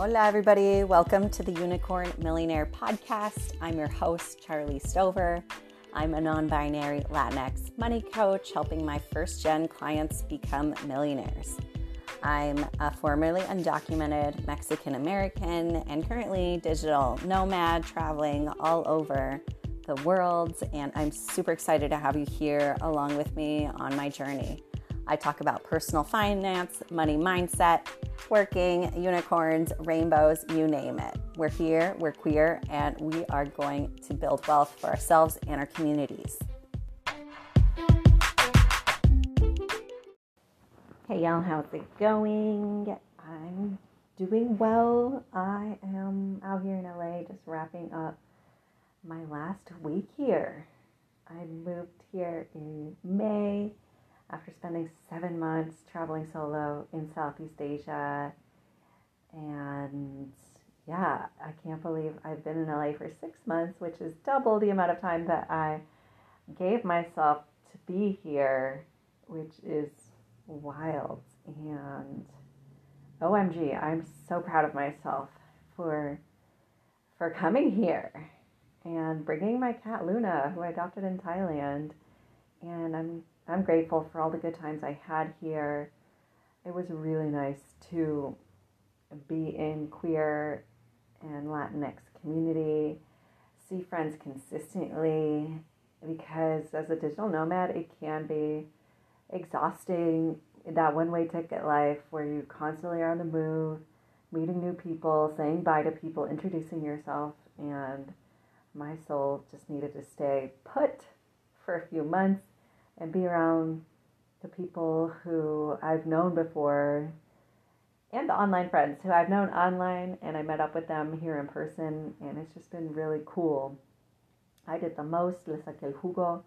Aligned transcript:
Hola, 0.00 0.26
everybody. 0.26 0.82
Welcome 0.82 1.28
to 1.28 1.42
the 1.42 1.52
Unicorn 1.52 2.10
Millionaire 2.16 2.64
Podcast. 2.64 3.52
I'm 3.60 3.76
your 3.76 3.86
host, 3.86 4.40
Charly 4.42 4.78
Stover. 4.78 5.44
I'm 5.92 6.14
a 6.14 6.20
non 6.22 6.46
binary 6.46 7.00
Latinx 7.10 7.76
money 7.76 8.00
coach 8.00 8.50
helping 8.54 8.82
my 8.82 8.98
first 9.12 9.42
gen 9.42 9.68
clients 9.68 10.22
become 10.22 10.74
millionaires. 10.86 11.58
I'm 12.22 12.64
a 12.78 12.90
formerly 12.90 13.42
undocumented 13.42 14.46
Mexican 14.46 14.94
American 14.94 15.76
and 15.86 16.08
currently 16.08 16.60
digital 16.62 17.20
nomad 17.26 17.84
traveling 17.84 18.48
all 18.58 18.82
over 18.88 19.38
the 19.86 19.96
world. 19.96 20.56
And 20.72 20.92
I'm 20.94 21.10
super 21.10 21.52
excited 21.52 21.90
to 21.90 21.98
have 21.98 22.16
you 22.16 22.24
here 22.24 22.74
along 22.80 23.18
with 23.18 23.36
me 23.36 23.66
on 23.66 23.94
my 23.96 24.08
journey. 24.08 24.62
I 25.06 25.16
talk 25.16 25.42
about 25.42 25.62
personal 25.62 26.04
finance, 26.04 26.82
money 26.90 27.18
mindset, 27.18 27.86
working, 28.28 28.92
unicorns, 29.02 29.72
rainbows, 29.80 30.44
you 30.50 30.66
name 30.66 30.98
it. 30.98 31.16
We're 31.36 31.48
here, 31.48 31.94
we're 31.98 32.12
queer, 32.12 32.60
and 32.68 32.96
we 33.00 33.24
are 33.26 33.46
going 33.46 33.96
to 34.06 34.14
build 34.14 34.46
wealth 34.46 34.76
for 34.78 34.88
ourselves 34.88 35.38
and 35.46 35.60
our 35.60 35.66
communities. 35.66 36.38
Hey 41.08 41.22
y'all, 41.22 41.40
how's 41.40 41.64
it 41.72 41.82
going? 41.98 42.96
I'm 43.18 43.78
doing 44.16 44.58
well. 44.58 45.24
I 45.32 45.78
am 45.82 46.40
out 46.44 46.62
here 46.62 46.76
in 46.76 46.84
LA 46.84 47.22
just 47.22 47.40
wrapping 47.46 47.92
up 47.92 48.18
my 49.06 49.24
last 49.30 49.62
week 49.82 50.08
here. 50.16 50.66
I 51.28 51.44
moved 51.46 52.02
here 52.12 52.46
in 52.54 52.96
May 53.02 53.72
after 54.32 54.52
spending 54.52 54.90
seven 55.08 55.38
months 55.38 55.76
traveling 55.90 56.26
solo 56.32 56.86
in 56.92 57.10
Southeast 57.14 57.60
Asia. 57.60 58.32
And 59.32 60.32
yeah, 60.88 61.26
I 61.44 61.52
can't 61.62 61.82
believe 61.82 62.12
I've 62.24 62.42
been 62.44 62.58
in 62.58 62.66
LA 62.66 62.92
for 62.92 63.10
six 63.20 63.38
months, 63.46 63.80
which 63.80 64.00
is 64.00 64.14
double 64.24 64.58
the 64.58 64.70
amount 64.70 64.90
of 64.90 65.00
time 65.00 65.26
that 65.26 65.46
I 65.50 65.80
gave 66.58 66.84
myself 66.84 67.42
to 67.72 67.92
be 67.92 68.18
here, 68.22 68.84
which 69.26 69.52
is 69.64 69.88
wild. 70.46 71.22
And 71.46 72.26
OMG, 73.22 73.82
I'm 73.82 74.04
so 74.28 74.40
proud 74.40 74.64
of 74.64 74.74
myself 74.74 75.28
for 75.76 76.18
for 77.18 77.30
coming 77.30 77.70
here 77.70 78.30
and 78.84 79.26
bringing 79.26 79.60
my 79.60 79.74
cat 79.74 80.06
Luna, 80.06 80.52
who 80.54 80.62
I 80.62 80.68
adopted 80.68 81.04
in 81.04 81.18
Thailand. 81.18 81.90
And 82.62 82.96
I'm 82.96 83.22
I'm 83.50 83.62
grateful 83.62 84.08
for 84.12 84.20
all 84.20 84.30
the 84.30 84.38
good 84.38 84.54
times 84.54 84.84
I 84.84 84.98
had 85.06 85.34
here. 85.40 85.90
It 86.64 86.72
was 86.72 86.86
really 86.88 87.28
nice 87.28 87.58
to 87.90 88.36
be 89.28 89.56
in 89.56 89.88
queer 89.90 90.64
and 91.22 91.48
Latinx 91.48 91.96
community, 92.20 92.98
see 93.68 93.82
friends 93.82 94.16
consistently, 94.22 95.58
because 96.06 96.64
as 96.72 96.90
a 96.90 96.96
digital 96.96 97.28
nomad, 97.28 97.70
it 97.70 97.90
can 97.98 98.26
be 98.26 98.68
exhausting. 99.32 100.36
That 100.66 100.94
one 100.94 101.10
way 101.10 101.26
ticket 101.26 101.64
life 101.64 101.98
where 102.10 102.24
you 102.24 102.46
constantly 102.48 103.00
are 103.00 103.10
on 103.10 103.18
the 103.18 103.24
move, 103.24 103.80
meeting 104.30 104.60
new 104.60 104.74
people, 104.74 105.32
saying 105.36 105.62
bye 105.62 105.82
to 105.82 105.90
people, 105.90 106.26
introducing 106.26 106.84
yourself, 106.84 107.34
and 107.58 108.12
my 108.74 108.94
soul 109.08 109.44
just 109.50 109.68
needed 109.68 109.92
to 109.94 110.04
stay 110.04 110.52
put 110.64 111.00
for 111.64 111.74
a 111.74 111.88
few 111.88 112.04
months 112.04 112.42
and 113.00 113.12
be 113.12 113.26
around 113.26 113.82
the 114.42 114.48
people 114.48 115.12
who 115.24 115.76
I've 115.82 116.06
known 116.06 116.34
before 116.34 117.12
and 118.12 118.28
the 118.28 118.34
online 118.34 118.68
friends 118.68 119.00
who 119.02 119.10
I've 119.10 119.28
known 119.28 119.48
online 119.50 120.18
and 120.22 120.36
I 120.36 120.42
met 120.42 120.60
up 120.60 120.74
with 120.74 120.88
them 120.88 121.18
here 121.20 121.38
in 121.38 121.46
person 121.46 122.14
and 122.20 122.38
it's 122.38 122.54
just 122.54 122.70
been 122.70 122.92
really 122.92 123.20
cool. 123.24 123.78
I 124.66 124.78
did 124.78 124.96
the 124.96 125.02
most, 125.02 125.48
le 125.48 125.56
saqué 125.58 125.84
el 125.84 125.92
jugo 125.92 126.42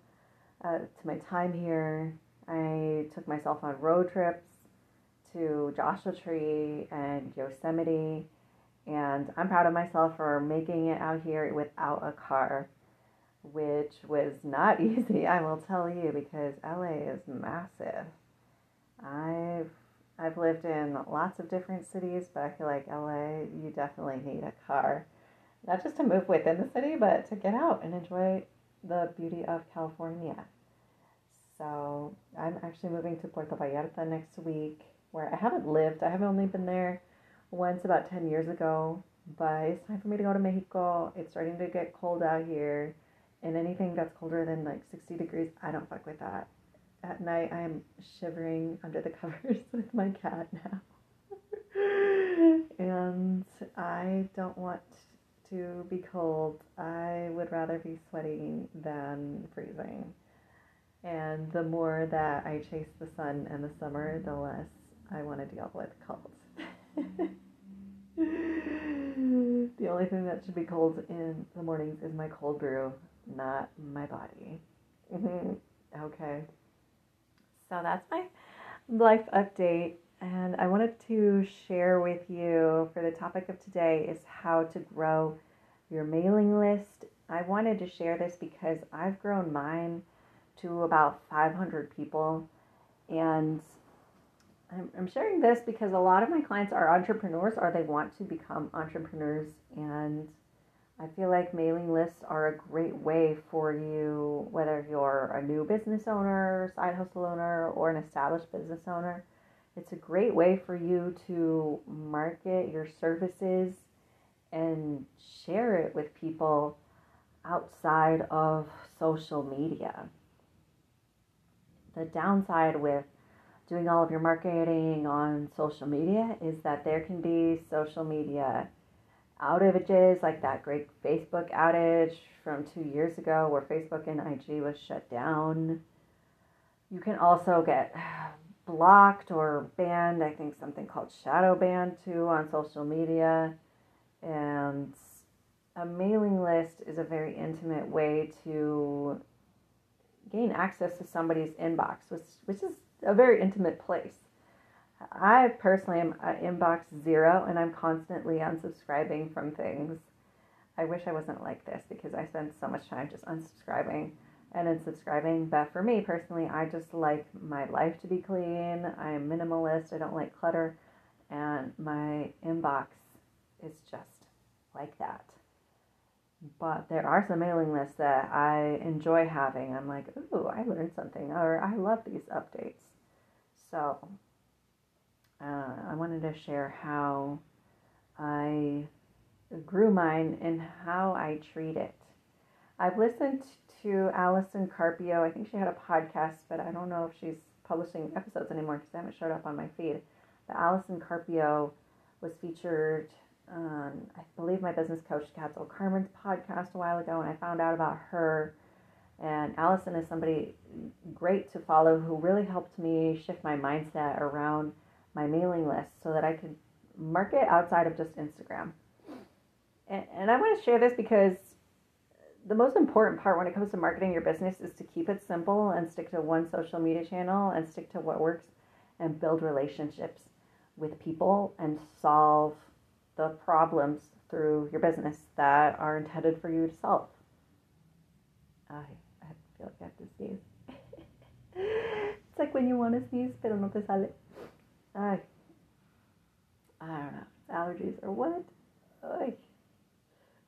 uh, 0.63 0.79
to 0.79 1.07
my 1.07 1.15
time 1.29 1.53
here. 1.53 2.13
I 2.47 3.05
took 3.13 3.27
myself 3.27 3.63
on 3.63 3.79
road 3.79 4.11
trips 4.11 4.45
to 5.33 5.73
Joshua 5.75 6.13
Tree 6.13 6.87
and 6.91 7.33
Yosemite 7.35 8.27
and 8.85 9.31
I'm 9.37 9.47
proud 9.47 9.65
of 9.65 9.73
myself 9.73 10.17
for 10.17 10.39
making 10.39 10.87
it 10.87 11.01
out 11.01 11.21
here 11.23 11.53
without 11.53 12.03
a 12.03 12.11
car 12.11 12.67
which 13.43 13.93
was 14.07 14.33
not 14.43 14.81
easy, 14.81 15.27
I 15.27 15.41
will 15.41 15.57
tell 15.57 15.89
you, 15.89 16.11
because 16.13 16.55
LA 16.63 17.11
is 17.13 17.21
massive. 17.27 18.05
I've 19.03 19.69
I've 20.17 20.37
lived 20.37 20.63
in 20.63 20.97
lots 21.09 21.39
of 21.39 21.49
different 21.49 21.87
cities, 21.91 22.29
but 22.33 22.43
I 22.43 22.49
feel 22.51 22.67
like 22.67 22.87
LA, 22.87 23.41
you 23.61 23.73
definitely 23.75 24.17
need 24.23 24.43
a 24.43 24.53
car. 24.67 25.07
Not 25.67 25.81
just 25.83 25.97
to 25.97 26.03
move 26.03 26.29
within 26.29 26.57
the 26.57 26.69
city, 26.69 26.95
but 26.99 27.27
to 27.29 27.35
get 27.35 27.53
out 27.55 27.83
and 27.83 27.93
enjoy 27.93 28.43
the 28.83 29.11
beauty 29.17 29.43
of 29.45 29.61
California. 29.73 30.35
So 31.57 32.15
I'm 32.37 32.57
actually 32.63 32.89
moving 32.89 33.19
to 33.21 33.27
Puerto 33.27 33.55
Vallarta 33.55 34.07
next 34.07 34.37
week, 34.37 34.81
where 35.11 35.33
I 35.33 35.37
haven't 35.37 35.67
lived. 35.67 36.03
I 36.03 36.09
have 36.09 36.21
only 36.21 36.45
been 36.45 36.65
there 36.65 37.01
once 37.49 37.85
about 37.85 38.09
10 38.09 38.29
years 38.29 38.47
ago, 38.47 39.03
but 39.37 39.63
it's 39.63 39.87
time 39.87 39.99
for 39.99 40.09
me 40.09 40.17
to 40.17 40.23
go 40.23 40.33
to 40.33 40.39
Mexico. 40.39 41.11
It's 41.15 41.31
starting 41.31 41.57
to 41.57 41.67
get 41.67 41.93
cold 41.93 42.21
out 42.21 42.45
here 42.45 42.95
and 43.43 43.57
anything 43.57 43.93
that's 43.93 44.13
colder 44.19 44.45
than 44.45 44.63
like 44.63 44.81
60 44.89 45.15
degrees, 45.15 45.49
I 45.61 45.71
don't 45.71 45.87
fuck 45.89 46.05
with 46.05 46.19
that. 46.19 46.47
At 47.03 47.19
night, 47.19 47.49
I 47.51 47.59
am 47.61 47.81
shivering 48.19 48.79
under 48.83 49.01
the 49.01 49.09
covers 49.21 49.57
with 49.71 49.93
my 49.93 50.09
cat 50.21 50.47
now. 50.53 50.81
and 52.79 53.45
I 53.77 54.23
don't 54.35 54.57
want 54.57 54.81
to 55.49 55.85
be 55.89 56.01
cold. 56.11 56.61
I 56.77 57.27
would 57.31 57.51
rather 57.51 57.79
be 57.79 57.99
sweating 58.09 58.69
than 58.83 59.47
freezing. 59.53 60.05
And 61.03 61.51
the 61.51 61.63
more 61.63 62.07
that 62.11 62.45
I 62.45 62.59
chase 62.71 62.87
the 62.99 63.09
sun 63.17 63.47
and 63.51 63.61
the 63.61 63.71
summer, 63.77 64.21
the 64.23 64.33
less 64.33 64.67
I 65.11 65.21
want 65.21 65.41
to 65.41 65.45
deal 65.53 65.69
with 65.73 65.89
cold. 66.07 66.31
the 68.15 69.89
only 69.89 70.05
thing 70.05 70.25
that 70.25 70.43
should 70.45 70.55
be 70.55 70.63
cold 70.63 71.03
in 71.09 71.45
the 71.57 71.63
mornings 71.63 72.01
is 72.01 72.13
my 72.13 72.29
cold 72.29 72.59
brew 72.59 72.93
not 73.27 73.69
my 73.77 74.05
body. 74.05 74.59
Mm-hmm. 75.13 75.53
Okay. 76.03 76.41
So 77.69 77.79
that's 77.81 78.05
my 78.11 78.25
life 78.89 79.25
update. 79.33 79.93
And 80.21 80.55
I 80.55 80.67
wanted 80.67 80.99
to 81.07 81.45
share 81.67 81.99
with 81.99 82.29
you 82.29 82.89
for 82.93 83.01
the 83.01 83.11
topic 83.11 83.49
of 83.49 83.61
today 83.61 84.05
is 84.09 84.19
how 84.25 84.63
to 84.63 84.79
grow 84.79 85.37
your 85.89 86.03
mailing 86.03 86.57
list. 86.57 87.05
I 87.29 87.41
wanted 87.41 87.79
to 87.79 87.89
share 87.89 88.17
this 88.17 88.35
because 88.39 88.79
I've 88.91 89.19
grown 89.21 89.51
mine 89.51 90.01
to 90.61 90.83
about 90.83 91.21
500 91.29 91.95
people. 91.95 92.49
And 93.09 93.61
I'm, 94.71 94.89
I'm 94.97 95.07
sharing 95.07 95.41
this 95.41 95.59
because 95.65 95.93
a 95.93 95.99
lot 95.99 96.23
of 96.23 96.29
my 96.29 96.41
clients 96.41 96.71
are 96.71 96.95
entrepreneurs 96.95 97.55
or 97.57 97.71
they 97.71 97.83
want 97.83 98.17
to 98.17 98.23
become 98.23 98.69
entrepreneurs. 98.73 99.51
And 99.75 100.27
I 100.99 101.07
feel 101.15 101.29
like 101.29 101.53
mailing 101.53 101.91
lists 101.91 102.23
are 102.27 102.47
a 102.47 102.57
great 102.57 102.95
way 102.95 103.37
for 103.49 103.73
you, 103.73 104.47
whether 104.51 104.85
you're 104.89 105.31
a 105.35 105.41
new 105.45 105.65
business 105.65 106.07
owner, 106.07 106.71
side 106.75 106.95
hustle 106.95 107.25
owner, 107.25 107.69
or 107.69 107.89
an 107.89 107.97
established 107.97 108.51
business 108.51 108.81
owner. 108.87 109.23
It's 109.75 109.91
a 109.91 109.97
great 109.97 110.33
way 110.33 110.61
for 110.65 110.75
you 110.75 111.15
to 111.27 111.79
market 111.87 112.71
your 112.71 112.87
services 113.01 113.73
and 114.51 115.05
share 115.45 115.75
it 115.77 115.95
with 115.95 116.13
people 116.13 116.77
outside 117.43 118.21
of 118.29 118.69
social 118.99 119.43
media. 119.43 120.07
The 121.95 122.05
downside 122.05 122.75
with 122.75 123.05
doing 123.67 123.89
all 123.89 124.03
of 124.03 124.11
your 124.11 124.19
marketing 124.19 125.07
on 125.07 125.49
social 125.57 125.87
media 125.87 126.37
is 126.39 126.61
that 126.61 126.83
there 126.83 127.01
can 127.01 127.19
be 127.19 127.61
social 127.69 128.03
media 128.03 128.67
outages, 129.41 130.21
like 130.21 130.41
that 130.41 130.63
great 130.63 130.87
Facebook 131.03 131.51
outage 131.51 132.15
from 132.43 132.65
two 132.73 132.81
years 132.81 133.17
ago 133.17 133.47
where 133.49 133.61
Facebook 133.61 134.07
and 134.07 134.19
IG 134.19 134.61
was 134.61 134.77
shut 134.79 135.09
down. 135.09 135.81
You 136.91 136.99
can 136.99 137.17
also 137.17 137.63
get 137.65 137.95
blocked 138.65 139.31
or 139.31 139.69
banned, 139.77 140.23
I 140.23 140.31
think 140.31 140.55
something 140.59 140.85
called 140.85 141.11
shadow 141.23 141.55
ban 141.55 141.97
too 142.05 142.27
on 142.27 142.49
social 142.49 142.85
media. 142.85 143.53
And 144.21 144.93
a 145.75 145.85
mailing 145.85 146.41
list 146.41 146.75
is 146.85 146.97
a 146.97 147.03
very 147.03 147.35
intimate 147.35 147.87
way 147.87 148.31
to 148.43 149.19
gain 150.31 150.51
access 150.51 150.97
to 150.97 151.05
somebody's 151.05 151.51
inbox, 151.53 151.97
which, 152.09 152.27
which 152.45 152.63
is 152.63 152.75
a 153.03 153.13
very 153.13 153.41
intimate 153.41 153.79
place. 153.79 154.22
I 155.11 155.49
personally 155.59 155.99
am 155.99 156.15
at 156.23 156.41
inbox 156.41 156.85
zero 157.03 157.45
and 157.47 157.59
I'm 157.59 157.73
constantly 157.73 158.35
unsubscribing 158.35 159.33
from 159.33 159.51
things. 159.51 159.99
I 160.77 160.85
wish 160.85 161.03
I 161.05 161.11
wasn't 161.11 161.43
like 161.43 161.65
this 161.65 161.83
because 161.87 162.13
I 162.13 162.25
spend 162.25 162.51
so 162.59 162.67
much 162.67 162.89
time 162.89 163.09
just 163.09 163.25
unsubscribing 163.25 164.11
and 164.53 164.67
unsubscribing. 164.67 165.49
But 165.49 165.71
for 165.71 165.83
me 165.83 166.01
personally, 166.01 166.47
I 166.47 166.65
just 166.65 166.93
like 166.93 167.25
my 167.41 167.65
life 167.65 167.99
to 168.01 168.07
be 168.07 168.17
clean. 168.17 168.85
I 168.97 169.11
am 169.11 169.29
minimalist. 169.29 169.93
I 169.93 169.97
don't 169.97 170.15
like 170.15 170.37
clutter. 170.37 170.77
And 171.29 171.73
my 171.77 172.31
inbox 172.45 172.87
is 173.63 173.73
just 173.89 174.25
like 174.75 174.97
that. 174.99 175.23
But 176.59 176.89
there 176.89 177.07
are 177.07 177.25
some 177.27 177.39
mailing 177.39 177.71
lists 177.71 177.95
that 177.97 178.29
I 178.31 178.79
enjoy 178.83 179.27
having. 179.27 179.75
I'm 179.75 179.87
like, 179.87 180.05
ooh, 180.33 180.47
I 180.47 180.63
learned 180.63 180.91
something, 180.93 181.31
or 181.31 181.61
I 181.63 181.75
love 181.75 181.99
these 182.05 182.23
updates. 182.23 182.81
So 183.71 183.97
uh, 185.41 185.91
I 185.91 185.95
wanted 185.95 186.21
to 186.21 186.33
share 186.39 186.75
how 186.81 187.39
I 188.17 188.85
grew 189.65 189.91
mine 189.91 190.37
and 190.41 190.61
how 190.85 191.13
I 191.13 191.39
treat 191.53 191.77
it. 191.77 191.95
I've 192.79 192.97
listened 192.97 193.43
to 193.83 194.09
Allison 194.13 194.67
Carpio. 194.75 195.23
I 195.23 195.31
think 195.31 195.49
she 195.49 195.57
had 195.57 195.67
a 195.67 195.75
podcast, 195.87 196.37
but 196.49 196.59
I 196.59 196.71
don't 196.71 196.89
know 196.89 197.05
if 197.05 197.19
she's 197.19 197.37
publishing 197.67 198.11
episodes 198.15 198.51
anymore 198.51 198.77
because 198.77 198.91
they 198.91 198.97
haven't 198.97 199.15
showed 199.17 199.31
up 199.31 199.45
on 199.45 199.55
my 199.55 199.67
feed. 199.77 200.01
But 200.47 200.57
Allison 200.57 200.99
Carpio 200.99 201.71
was 202.21 202.31
featured 202.41 203.09
on, 203.51 204.09
I 204.17 204.21
believe, 204.35 204.61
my 204.61 204.71
business 204.71 205.01
coach, 205.07 205.27
Katzel 205.37 205.67
Carmen's 205.67 206.09
podcast 206.25 206.73
a 206.73 206.77
while 206.77 206.99
ago, 206.99 207.21
and 207.21 207.29
I 207.29 207.35
found 207.35 207.61
out 207.61 207.73
about 207.73 207.97
her. 208.09 208.55
And 209.21 209.53
Allison 209.57 209.95
is 209.95 210.07
somebody 210.09 210.55
great 211.13 211.51
to 211.53 211.59
follow 211.59 211.99
who 211.99 212.15
really 212.15 212.45
helped 212.45 212.77
me 212.79 213.21
shift 213.25 213.43
my 213.43 213.55
mindset 213.55 214.19
around 214.19 214.73
list 215.83 216.03
so 216.03 216.13
that 216.13 216.23
I 216.23 216.33
could 216.33 216.55
market 216.97 217.47
outside 217.49 217.87
of 217.87 217.97
just 217.97 218.15
Instagram. 218.15 218.71
And, 219.87 220.03
and 220.15 220.31
I 220.31 220.39
want 220.39 220.57
to 220.57 220.63
share 220.63 220.79
this 220.79 220.93
because 220.95 221.37
the 222.47 222.55
most 222.55 222.75
important 222.75 223.21
part 223.21 223.37
when 223.37 223.47
it 223.47 223.53
comes 223.53 223.71
to 223.71 223.77
marketing 223.77 224.11
your 224.11 224.21
business 224.21 224.59
is 224.59 224.73
to 224.75 224.83
keep 224.83 225.09
it 225.09 225.25
simple 225.25 225.71
and 225.71 225.89
stick 225.89 226.11
to 226.11 226.21
one 226.21 226.49
social 226.49 226.79
media 226.79 227.05
channel 227.05 227.51
and 227.51 227.67
stick 227.67 227.91
to 227.93 227.99
what 227.99 228.19
works 228.19 228.45
and 228.99 229.19
build 229.19 229.41
relationships 229.41 230.21
with 230.75 230.99
people 230.99 231.53
and 231.59 231.79
solve 232.01 232.55
the 233.15 233.29
problems 233.45 234.01
through 234.29 234.69
your 234.71 234.81
business 234.81 235.17
that 235.37 235.79
are 235.79 235.97
intended 235.97 236.41
for 236.41 236.49
you 236.49 236.67
to 236.67 236.73
solve. 236.81 237.07
I, 238.69 238.75
I 239.21 239.27
feel 239.57 239.67
like 239.67 239.75
I 239.81 239.83
have 239.83 239.97
to 239.97 240.15
sneeze. 240.17 240.39
it's 241.55 242.39
like 242.39 242.53
when 242.53 242.67
you 242.67 242.77
want 242.77 242.93
to 242.95 243.09
sneeze, 243.09 243.31
pero 243.41 243.55
no 243.55 243.67
te 243.67 243.85
sale. 243.85 244.09
I, 244.95 245.19
I 246.83 246.87
don't 246.87 247.13
know. 247.13 247.23
Allergies 247.51 248.03
or 248.03 248.11
what? 248.11 248.43
Ay. 249.03 249.33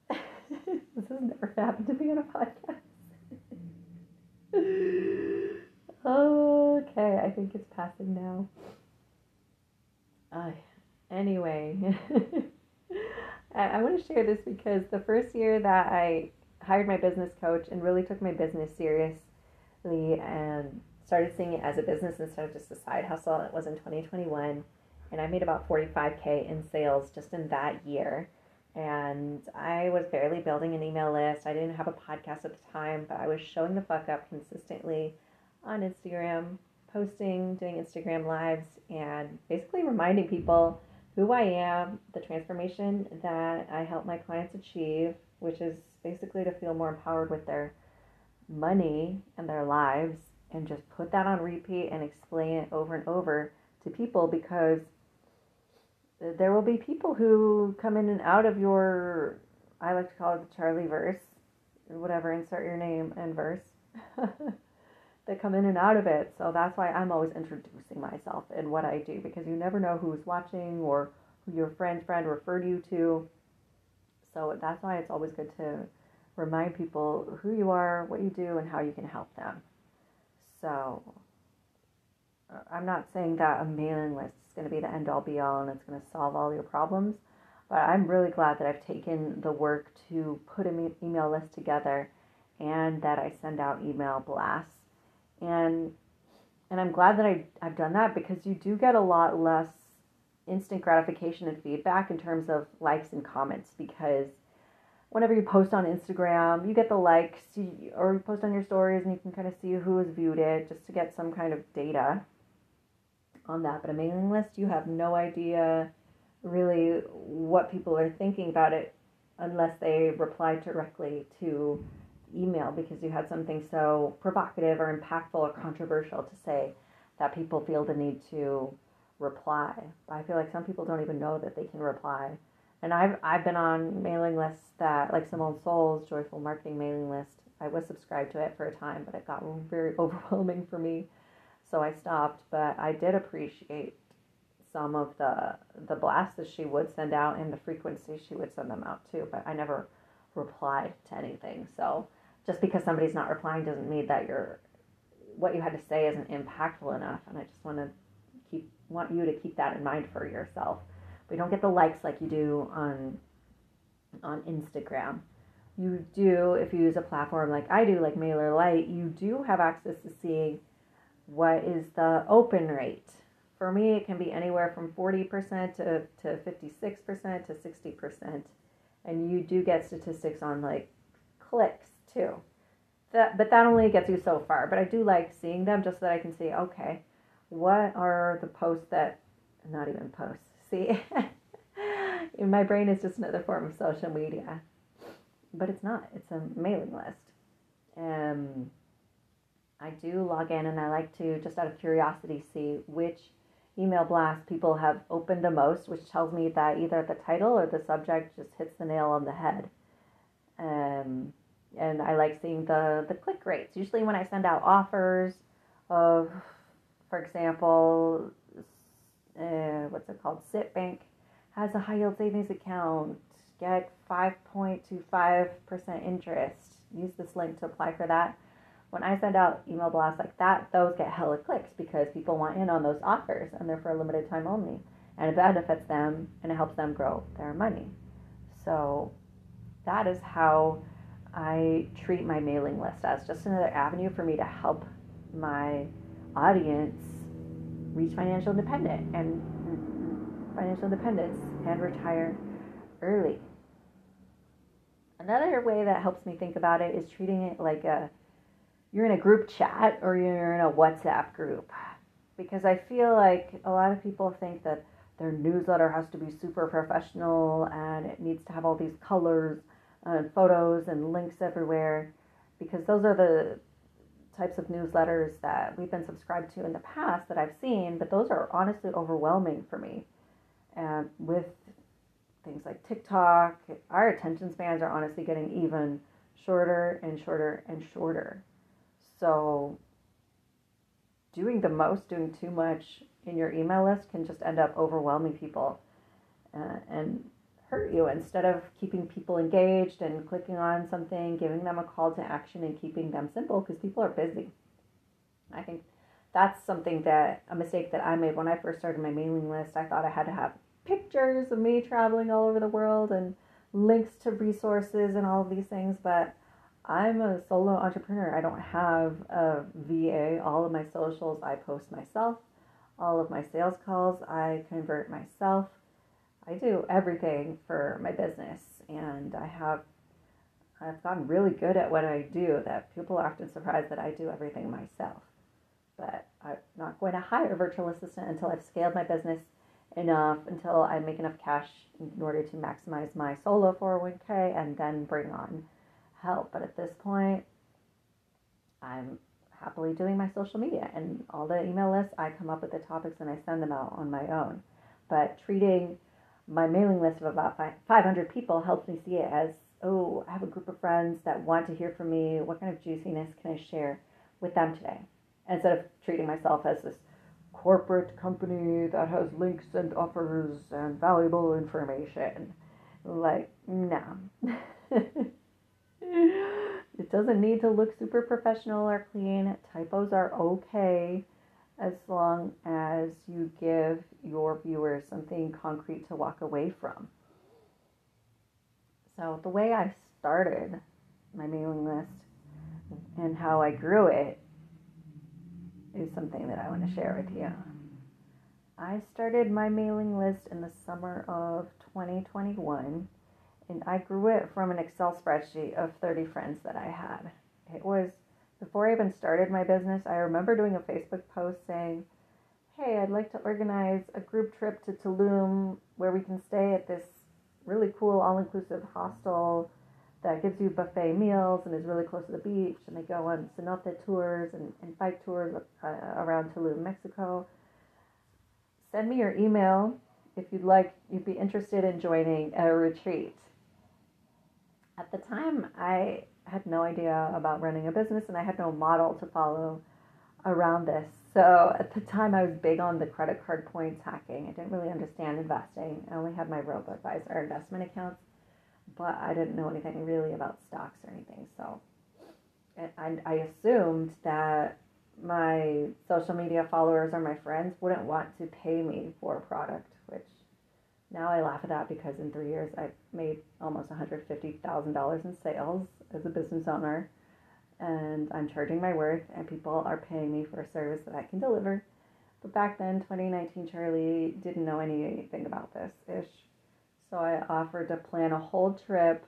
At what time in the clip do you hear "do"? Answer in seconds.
68.99-69.19, 78.29-78.57, 98.55-98.75, 162.27-162.69, 166.13-166.53, 167.85-167.99, 169.09-169.43, 179.41-179.63, 184.83-185.03, 199.89-200.23, 326.53-326.85, 332.33-332.61, 334.11-334.29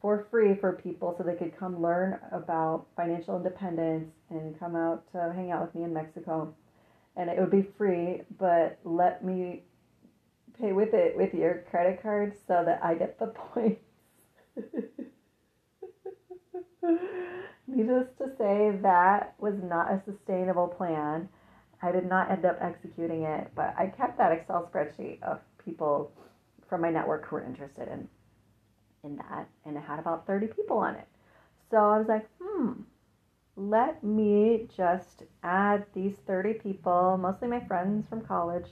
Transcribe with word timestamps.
for 0.00 0.26
free 0.30 0.54
for 0.60 0.72
people 0.72 1.14
so 1.16 1.24
they 1.24 1.34
could 1.36 1.58
come 1.58 1.80
learn 1.80 2.18
about 2.32 2.86
financial 2.96 3.36
independence 3.36 4.12
and 4.30 4.58
come 4.58 4.76
out 4.76 5.10
to 5.12 5.32
hang 5.34 5.50
out 5.50 5.62
with 5.62 5.74
me 5.74 5.84
in 5.84 5.94
Mexico. 5.94 6.54
And 7.16 7.30
it 7.30 7.38
would 7.38 7.50
be 7.50 7.66
free, 7.78 8.22
but 8.38 8.78
let 8.84 9.24
me 9.24 9.62
pay 10.60 10.72
with 10.72 10.94
it 10.94 11.16
with 11.16 11.34
your 11.34 11.64
credit 11.70 12.02
card 12.02 12.34
so 12.46 12.62
that 12.64 12.80
I 12.82 12.94
get 12.94 13.18
the 13.18 13.26
points. 13.54 13.80
Needless 17.66 18.08
to 18.18 18.30
say, 18.38 18.78
that 18.82 19.34
was 19.38 19.54
not 19.62 19.92
a 19.92 20.00
sustainable 20.04 20.68
plan. 20.68 21.28
I 21.82 21.90
did 21.92 22.06
not 22.08 22.30
end 22.30 22.44
up 22.44 22.58
executing 22.60 23.24
it, 23.24 23.50
but 23.54 23.74
I 23.76 23.88
kept 23.88 24.18
that 24.18 24.32
Excel 24.32 24.70
spreadsheet 24.72 25.22
of 25.22 25.40
people 25.64 26.12
from 26.68 26.80
my 26.80 26.90
network 26.90 27.26
who 27.26 27.36
were 27.36 27.44
interested 27.44 27.88
in 27.88 28.08
in 29.04 29.16
that, 29.16 29.48
and 29.64 29.76
it 29.76 29.82
had 29.82 29.98
about 29.98 30.26
30 30.26 30.48
people 30.48 30.78
on 30.78 30.96
it. 30.96 31.06
So 31.70 31.76
I 31.76 31.98
was 31.98 32.08
like, 32.08 32.28
hmm, 32.42 32.72
let 33.56 34.02
me 34.02 34.68
just 34.76 35.22
add 35.42 35.86
these 35.94 36.16
30 36.26 36.54
people, 36.54 37.16
mostly 37.16 37.48
my 37.48 37.60
friends 37.66 38.06
from 38.08 38.20
college, 38.22 38.66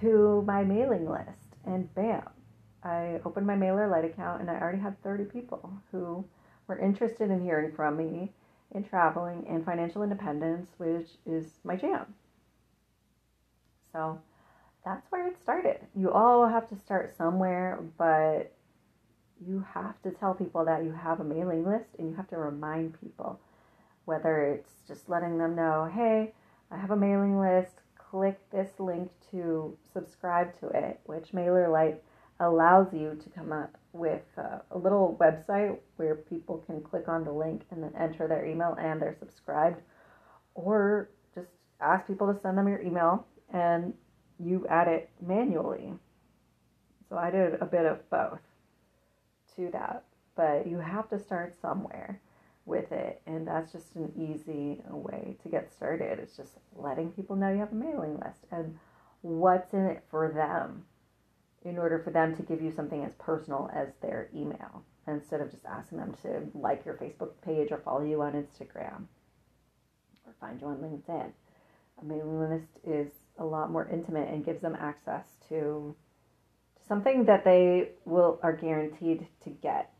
to 0.00 0.42
my 0.46 0.64
mailing 0.64 1.08
list, 1.08 1.56
and 1.64 1.92
bam, 1.94 2.28
I 2.82 3.20
opened 3.24 3.46
my 3.46 3.56
mailer 3.56 3.88
MailerLite 3.88 4.12
account, 4.12 4.40
and 4.40 4.50
I 4.50 4.58
already 4.58 4.78
had 4.78 5.02
30 5.02 5.24
people 5.24 5.72
who 5.92 6.24
were 6.66 6.78
interested 6.78 7.30
in 7.30 7.42
hearing 7.42 7.72
from 7.72 7.96
me 7.96 8.32
in 8.72 8.84
traveling 8.84 9.44
and 9.48 9.64
financial 9.64 10.02
independence, 10.02 10.70
which 10.78 11.08
is 11.26 11.58
my 11.64 11.76
jam. 11.76 12.14
So 13.92 14.20
that's 14.84 15.10
where 15.10 15.26
it 15.26 15.40
started. 15.40 15.80
You 15.94 16.12
all 16.12 16.48
have 16.48 16.68
to 16.68 16.76
start 16.76 17.16
somewhere, 17.16 17.80
but 17.98 18.52
you 19.44 19.64
have 19.74 20.00
to 20.02 20.10
tell 20.10 20.34
people 20.34 20.64
that 20.64 20.84
you 20.84 20.92
have 20.92 21.20
a 21.20 21.24
mailing 21.24 21.66
list 21.66 21.88
and 21.98 22.08
you 22.08 22.16
have 22.16 22.28
to 22.28 22.36
remind 22.36 23.00
people, 23.00 23.40
whether 24.04 24.42
it's 24.42 24.72
just 24.86 25.08
letting 25.08 25.38
them 25.38 25.54
know, 25.54 25.90
hey, 25.92 26.32
I 26.70 26.76
have 26.76 26.90
a 26.90 26.96
mailing 26.96 27.40
list, 27.40 27.72
click 27.96 28.38
this 28.50 28.70
link 28.78 29.10
to 29.30 29.76
subscribe 29.92 30.58
to 30.60 30.68
it, 30.68 31.00
which 31.04 31.32
MailerLite 31.32 31.98
allows 32.40 32.92
you 32.92 33.18
to 33.22 33.30
come 33.30 33.52
up 33.52 33.76
with 33.92 34.22
uh, 34.38 34.58
a 34.70 34.78
little 34.78 35.16
website 35.20 35.76
where 35.96 36.14
people 36.14 36.58
can 36.66 36.80
click 36.80 37.08
on 37.08 37.24
the 37.24 37.32
link 37.32 37.62
and 37.70 37.82
then 37.82 37.92
enter 37.98 38.26
their 38.26 38.46
email 38.46 38.76
and 38.80 39.00
they're 39.00 39.16
subscribed, 39.18 39.80
or 40.54 41.10
just 41.34 41.48
ask 41.80 42.06
people 42.06 42.32
to 42.32 42.40
send 42.40 42.56
them 42.56 42.68
your 42.68 42.80
email 42.80 43.26
and 43.52 43.92
you 44.38 44.66
add 44.68 44.88
it 44.88 45.10
manually. 45.20 45.92
So 47.08 47.16
I 47.16 47.30
did 47.30 47.54
a 47.60 47.66
bit 47.66 47.84
of 47.84 48.08
both 48.08 48.40
to 49.56 49.70
that, 49.72 50.04
but 50.36 50.66
you 50.66 50.78
have 50.78 51.10
to 51.10 51.18
start 51.18 51.54
somewhere 51.60 52.20
with 52.64 52.92
it, 52.92 53.20
and 53.26 53.46
that's 53.46 53.72
just 53.72 53.96
an 53.96 54.12
easy 54.16 54.80
way 54.88 55.36
to 55.42 55.48
get 55.48 55.72
started. 55.72 56.20
It's 56.20 56.36
just 56.36 56.52
letting 56.76 57.10
people 57.10 57.34
know 57.34 57.50
you 57.50 57.58
have 57.58 57.72
a 57.72 57.74
mailing 57.74 58.18
list 58.24 58.46
and 58.52 58.78
what's 59.22 59.72
in 59.74 59.86
it 59.86 60.04
for 60.10 60.30
them 60.32 60.84
in 61.64 61.78
order 61.78 61.98
for 61.98 62.10
them 62.10 62.34
to 62.36 62.42
give 62.42 62.62
you 62.62 62.72
something 62.74 63.04
as 63.04 63.12
personal 63.18 63.70
as 63.74 63.88
their 64.00 64.28
email 64.34 64.82
instead 65.06 65.40
of 65.40 65.50
just 65.50 65.64
asking 65.66 65.98
them 65.98 66.14
to 66.22 66.42
like 66.54 66.84
your 66.84 66.94
Facebook 66.94 67.32
page 67.44 67.68
or 67.70 67.78
follow 67.78 68.02
you 68.02 68.22
on 68.22 68.32
Instagram 68.32 69.04
or 70.26 70.34
find 70.40 70.60
you 70.60 70.68
on 70.68 70.76
LinkedIn. 70.76 71.30
A 72.00 72.04
mailing 72.04 72.40
list 72.40 72.78
is 72.84 73.08
a 73.38 73.44
lot 73.44 73.70
more 73.70 73.88
intimate 73.88 74.28
and 74.32 74.44
gives 74.44 74.62
them 74.62 74.76
access 74.78 75.26
to, 75.48 75.94
something 76.86 77.24
that 77.24 77.44
they 77.44 77.90
will 78.04 78.40
are 78.42 78.56
guaranteed 78.56 79.26
to 79.44 79.50
get. 79.50 79.92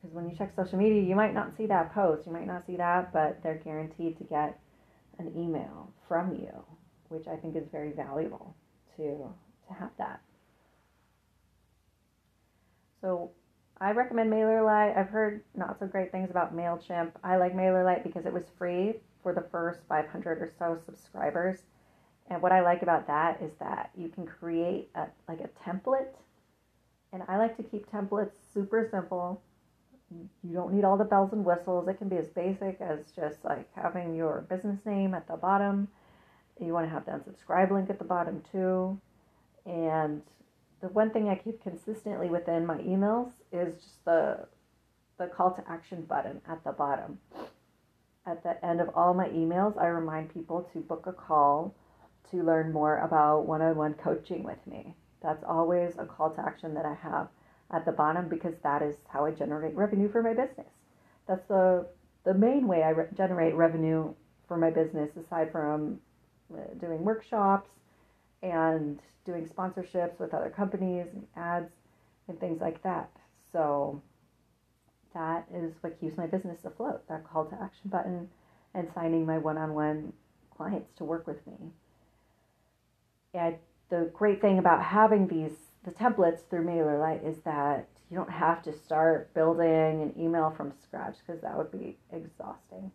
Because 0.00 0.14
when 0.14 0.28
you 0.28 0.36
check 0.36 0.52
social 0.54 0.78
media, 0.78 1.02
you 1.02 1.14
might 1.14 1.34
not 1.34 1.56
see 1.56 1.66
that 1.66 1.92
post, 1.92 2.26
you 2.26 2.32
might 2.32 2.46
not 2.46 2.64
see 2.66 2.76
that, 2.76 3.12
but 3.12 3.42
they're 3.42 3.60
guaranteed 3.62 4.16
to 4.18 4.24
get 4.24 4.58
an 5.18 5.32
email 5.36 5.92
from 6.08 6.32
you, 6.34 6.64
which 7.10 7.28
I 7.28 7.36
think 7.36 7.56
is 7.56 7.68
very 7.70 7.92
valuable 7.92 8.56
to 8.96 9.32
to 9.68 9.74
have 9.74 9.90
that. 9.98 10.20
So 13.00 13.30
I 13.80 13.92
recommend 13.92 14.30
MailerLite. 14.30 14.96
I've 14.96 15.08
heard 15.08 15.42
not 15.54 15.78
so 15.78 15.86
great 15.86 16.12
things 16.12 16.30
about 16.30 16.54
MailChimp. 16.54 17.12
I 17.24 17.36
like 17.36 17.54
MailerLite 17.54 18.02
because 18.02 18.26
it 18.26 18.32
was 18.32 18.44
free 18.58 18.94
for 19.22 19.32
the 19.32 19.46
first 19.50 19.80
500 19.88 20.42
or 20.42 20.50
so 20.58 20.78
subscribers. 20.84 21.60
And 22.28 22.42
what 22.42 22.52
I 22.52 22.60
like 22.60 22.82
about 22.82 23.06
that 23.06 23.40
is 23.42 23.52
that 23.58 23.90
you 23.96 24.08
can 24.08 24.26
create 24.26 24.90
a, 24.94 25.06
like 25.28 25.40
a 25.40 25.48
template. 25.68 26.14
And 27.12 27.22
I 27.26 27.38
like 27.38 27.56
to 27.56 27.62
keep 27.62 27.90
templates 27.90 28.34
super 28.52 28.86
simple. 28.90 29.42
You 30.42 30.54
don't 30.54 30.74
need 30.74 30.84
all 30.84 30.96
the 30.96 31.04
bells 31.04 31.32
and 31.32 31.44
whistles. 31.44 31.88
It 31.88 31.98
can 31.98 32.08
be 32.08 32.16
as 32.16 32.28
basic 32.28 32.80
as 32.80 32.98
just 33.16 33.44
like 33.44 33.68
having 33.74 34.14
your 34.14 34.46
business 34.48 34.84
name 34.84 35.14
at 35.14 35.26
the 35.26 35.36
bottom. 35.36 35.88
You 36.60 36.72
want 36.72 36.86
to 36.86 36.90
have 36.90 37.06
the 37.06 37.12
unsubscribe 37.12 37.70
link 37.70 37.90
at 37.90 37.98
the 37.98 38.04
bottom 38.04 38.42
too. 38.52 39.00
And 39.66 40.22
the 40.80 40.88
one 40.88 41.10
thing 41.10 41.28
I 41.28 41.36
keep 41.36 41.62
consistently 41.62 42.28
within 42.28 42.66
my 42.66 42.78
emails 42.78 43.32
is 43.52 43.74
just 43.76 44.04
the 44.04 44.46
the 45.18 45.26
call 45.26 45.52
to 45.52 45.62
action 45.70 46.02
button 46.02 46.40
at 46.48 46.64
the 46.64 46.72
bottom. 46.72 47.18
At 48.26 48.42
the 48.42 48.64
end 48.64 48.80
of 48.80 48.88
all 48.94 49.12
my 49.12 49.28
emails, 49.28 49.76
I 49.76 49.86
remind 49.88 50.32
people 50.32 50.68
to 50.72 50.80
book 50.80 51.06
a 51.06 51.12
call 51.12 51.74
to 52.30 52.42
learn 52.42 52.72
more 52.72 52.98
about 52.98 53.46
one-on-one 53.46 53.94
coaching 53.94 54.42
with 54.42 54.66
me. 54.66 54.94
That's 55.22 55.44
always 55.44 55.98
a 55.98 56.06
call 56.06 56.30
to 56.30 56.40
action 56.40 56.72
that 56.74 56.86
I 56.86 56.94
have 56.94 57.28
at 57.70 57.84
the 57.84 57.92
bottom 57.92 58.28
because 58.28 58.54
that 58.62 58.82
is 58.82 58.96
how 59.08 59.26
I 59.26 59.32
generate 59.32 59.76
revenue 59.76 60.10
for 60.10 60.22
my 60.22 60.32
business. 60.32 60.72
That's 61.28 61.46
the 61.48 61.86
the 62.24 62.34
main 62.34 62.66
way 62.66 62.82
I 62.82 62.90
re- 62.90 63.08
generate 63.16 63.54
revenue 63.54 64.14
for 64.46 64.56
my 64.56 64.70
business 64.70 65.16
aside 65.16 65.52
from 65.52 66.00
Uh, 66.52 66.74
doing 66.80 67.04
workshops 67.04 67.70
and 68.42 68.98
doing 69.24 69.46
sponsorships 69.46 70.18
with 70.18 70.34
other 70.34 70.50
companies 70.50 71.06
and 71.12 71.24
ads 71.36 71.70
and 72.26 72.40
things 72.40 72.60
like 72.60 72.82
that. 72.82 73.10
So 73.52 74.02
that 75.14 75.46
is 75.54 75.74
what 75.80 76.00
keeps 76.00 76.16
my 76.16 76.26
business 76.26 76.64
afloat 76.64 77.06
that 77.08 77.28
call 77.28 77.44
to 77.44 77.54
action 77.62 77.90
button 77.90 78.28
and 78.74 78.88
signing 78.94 79.26
my 79.26 79.38
one 79.38 79.58
on 79.58 79.74
one 79.74 80.12
clients 80.56 80.92
to 80.96 81.04
work 81.04 81.26
with 81.26 81.46
me. 81.46 81.70
And 83.32 83.56
the 83.88 84.10
great 84.12 84.40
thing 84.40 84.58
about 84.58 84.82
having 84.82 85.28
these 85.28 85.52
the 85.84 85.92
templates 85.92 86.40
through 86.48 86.64
MailerLite 86.66 87.26
is 87.26 87.38
that 87.44 87.88
you 88.10 88.16
don't 88.16 88.30
have 88.30 88.62
to 88.64 88.72
start 88.72 89.32
building 89.34 90.02
an 90.02 90.12
email 90.18 90.50
from 90.50 90.72
scratch 90.82 91.16
because 91.24 91.40
that 91.42 91.56
would 91.56 91.70
be 91.70 91.96
exhausting. 92.12 92.90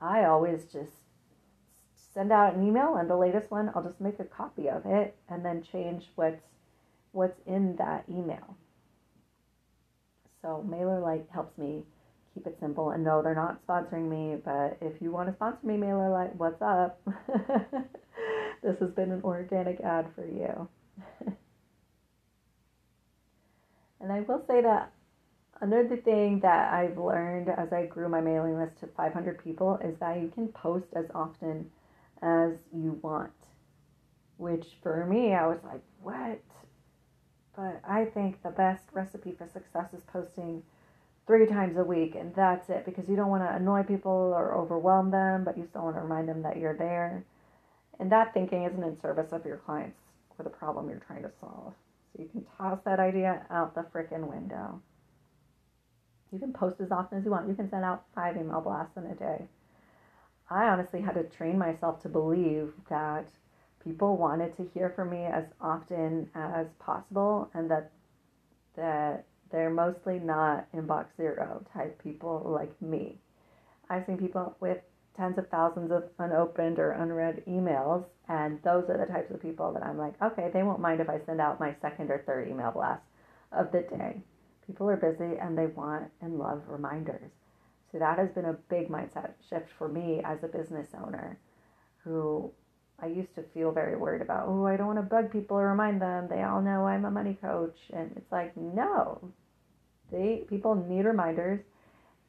I 0.00 0.24
always 0.24 0.64
just 0.64 0.92
send 2.18 2.32
out 2.32 2.56
an 2.56 2.66
email 2.66 2.96
and 2.96 3.08
the 3.08 3.16
latest 3.16 3.48
one 3.48 3.70
I'll 3.74 3.84
just 3.84 4.00
make 4.00 4.18
a 4.18 4.24
copy 4.24 4.68
of 4.68 4.82
it 4.84 5.14
and 5.28 5.44
then 5.44 5.62
change 5.62 6.02
what's 6.16 6.42
what's 7.12 7.38
in 7.46 7.76
that 7.76 8.04
email. 8.10 8.56
So 10.42 10.66
MailerLite 10.68 11.30
helps 11.32 11.56
me 11.56 11.84
keep 12.34 12.44
it 12.48 12.56
simple 12.60 12.90
and 12.90 13.04
no 13.04 13.22
they're 13.22 13.36
not 13.36 13.64
sponsoring 13.64 14.08
me 14.08 14.36
but 14.44 14.78
if 14.80 15.00
you 15.00 15.12
want 15.12 15.28
to 15.28 15.34
sponsor 15.34 15.64
me 15.64 15.74
MailerLite 15.74 16.34
what's 16.34 16.60
up? 16.60 17.00
this 18.64 18.76
has 18.80 18.90
been 18.90 19.12
an 19.12 19.22
organic 19.22 19.78
ad 19.80 20.06
for 20.16 20.26
you. 20.26 20.68
and 24.00 24.12
I 24.12 24.22
will 24.22 24.42
say 24.48 24.60
that 24.60 24.92
Another 25.60 25.96
thing 25.96 26.38
that 26.40 26.72
I've 26.72 26.96
learned 26.96 27.48
as 27.48 27.72
I 27.72 27.86
grew 27.86 28.08
my 28.08 28.20
mailing 28.20 28.56
list 28.56 28.78
to 28.78 28.86
500 28.96 29.42
people 29.42 29.76
is 29.82 29.98
that 29.98 30.20
you 30.20 30.28
can 30.28 30.46
post 30.46 30.86
as 30.94 31.06
often 31.16 31.68
as 32.22 32.52
you 32.72 32.98
want. 33.02 33.32
Which 34.36 34.66
for 34.82 35.04
me, 35.06 35.34
I 35.34 35.46
was 35.46 35.58
like, 35.64 35.82
what? 36.02 36.40
But 37.56 37.80
I 37.86 38.04
think 38.04 38.42
the 38.42 38.50
best 38.50 38.84
recipe 38.92 39.32
for 39.32 39.46
success 39.46 39.92
is 39.92 40.02
posting 40.12 40.62
three 41.26 41.46
times 41.46 41.76
a 41.76 41.84
week, 41.84 42.14
and 42.14 42.34
that's 42.34 42.70
it 42.70 42.84
because 42.84 43.08
you 43.08 43.16
don't 43.16 43.30
want 43.30 43.42
to 43.42 43.54
annoy 43.54 43.82
people 43.82 44.32
or 44.34 44.54
overwhelm 44.54 45.10
them, 45.10 45.44
but 45.44 45.58
you 45.58 45.66
still 45.66 45.82
want 45.82 45.96
to 45.96 46.02
remind 46.02 46.28
them 46.28 46.42
that 46.42 46.56
you're 46.56 46.76
there. 46.76 47.24
And 47.98 48.12
that 48.12 48.32
thinking 48.32 48.62
isn't 48.62 48.82
in 48.82 49.00
service 49.00 49.32
of 49.32 49.44
your 49.44 49.56
clients 49.58 49.98
or 50.38 50.44
the 50.44 50.50
problem 50.50 50.88
you're 50.88 51.02
trying 51.06 51.24
to 51.24 51.32
solve. 51.40 51.74
So 52.12 52.22
you 52.22 52.28
can 52.28 52.46
toss 52.56 52.78
that 52.84 53.00
idea 53.00 53.44
out 53.50 53.74
the 53.74 53.82
freaking 53.82 54.26
window. 54.28 54.80
You 56.32 56.38
can 56.38 56.52
post 56.52 56.80
as 56.80 56.92
often 56.92 57.18
as 57.18 57.24
you 57.24 57.30
want. 57.30 57.48
You 57.48 57.54
can 57.54 57.68
send 57.68 57.84
out 57.84 58.04
five 58.14 58.36
email 58.36 58.60
blasts 58.60 58.96
in 58.96 59.04
a 59.06 59.14
day. 59.14 59.48
I 60.50 60.68
honestly 60.68 61.00
had 61.00 61.14
to 61.14 61.24
train 61.24 61.58
myself 61.58 62.00
to 62.02 62.08
believe 62.08 62.72
that 62.88 63.28
people 63.84 64.16
wanted 64.16 64.56
to 64.56 64.70
hear 64.74 64.90
from 64.90 65.10
me 65.10 65.24
as 65.24 65.44
often 65.60 66.30
as 66.34 66.66
possible 66.78 67.50
and 67.54 67.70
that 67.70 67.92
that 68.76 69.24
they're 69.50 69.70
mostly 69.70 70.18
not 70.18 70.70
inbox 70.72 71.06
zero 71.16 71.64
type 71.72 72.00
people 72.02 72.42
like 72.44 72.80
me. 72.80 73.18
I've 73.90 74.06
seen 74.06 74.18
people 74.18 74.56
with 74.60 74.78
tens 75.16 75.38
of 75.38 75.48
thousands 75.48 75.90
of 75.90 76.04
unopened 76.18 76.78
or 76.78 76.92
unread 76.92 77.42
emails, 77.46 78.04
and 78.28 78.62
those 78.62 78.88
are 78.88 78.98
the 78.98 79.12
types 79.12 79.30
of 79.32 79.42
people 79.42 79.72
that 79.72 79.82
I'm 79.82 79.98
like, 79.98 80.14
okay, 80.22 80.50
they 80.52 80.62
won't 80.62 80.80
mind 80.80 81.00
if 81.00 81.08
I 81.08 81.20
send 81.26 81.40
out 81.40 81.58
my 81.58 81.74
second 81.80 82.10
or 82.10 82.22
third 82.26 82.48
email 82.48 82.70
blast 82.70 83.02
of 83.52 83.72
the 83.72 83.80
day. 83.80 84.22
People 84.66 84.88
are 84.90 84.96
busy 84.96 85.38
and 85.38 85.56
they 85.56 85.66
want 85.66 86.10
and 86.20 86.38
love 86.38 86.62
reminders. 86.68 87.30
So 87.90 87.98
that 87.98 88.18
has 88.18 88.30
been 88.30 88.44
a 88.44 88.52
big 88.68 88.88
mindset 88.88 89.32
shift 89.48 89.70
for 89.78 89.88
me 89.88 90.20
as 90.24 90.42
a 90.42 90.48
business 90.48 90.88
owner 90.94 91.38
who 92.04 92.50
I 93.00 93.06
used 93.06 93.34
to 93.36 93.42
feel 93.54 93.70
very 93.70 93.96
worried 93.96 94.22
about, 94.22 94.46
oh, 94.48 94.66
I 94.66 94.76
don't 94.76 94.88
want 94.88 94.98
to 94.98 95.02
bug 95.02 95.30
people 95.30 95.56
or 95.56 95.68
remind 95.68 96.02
them. 96.02 96.26
They 96.28 96.42
all 96.42 96.60
know 96.60 96.86
I'm 96.86 97.04
a 97.04 97.10
money 97.10 97.38
coach. 97.40 97.78
And 97.92 98.12
it's 98.16 98.30
like, 98.32 98.56
no. 98.56 99.32
They 100.10 100.44
people 100.48 100.74
need 100.74 101.04
reminders 101.04 101.60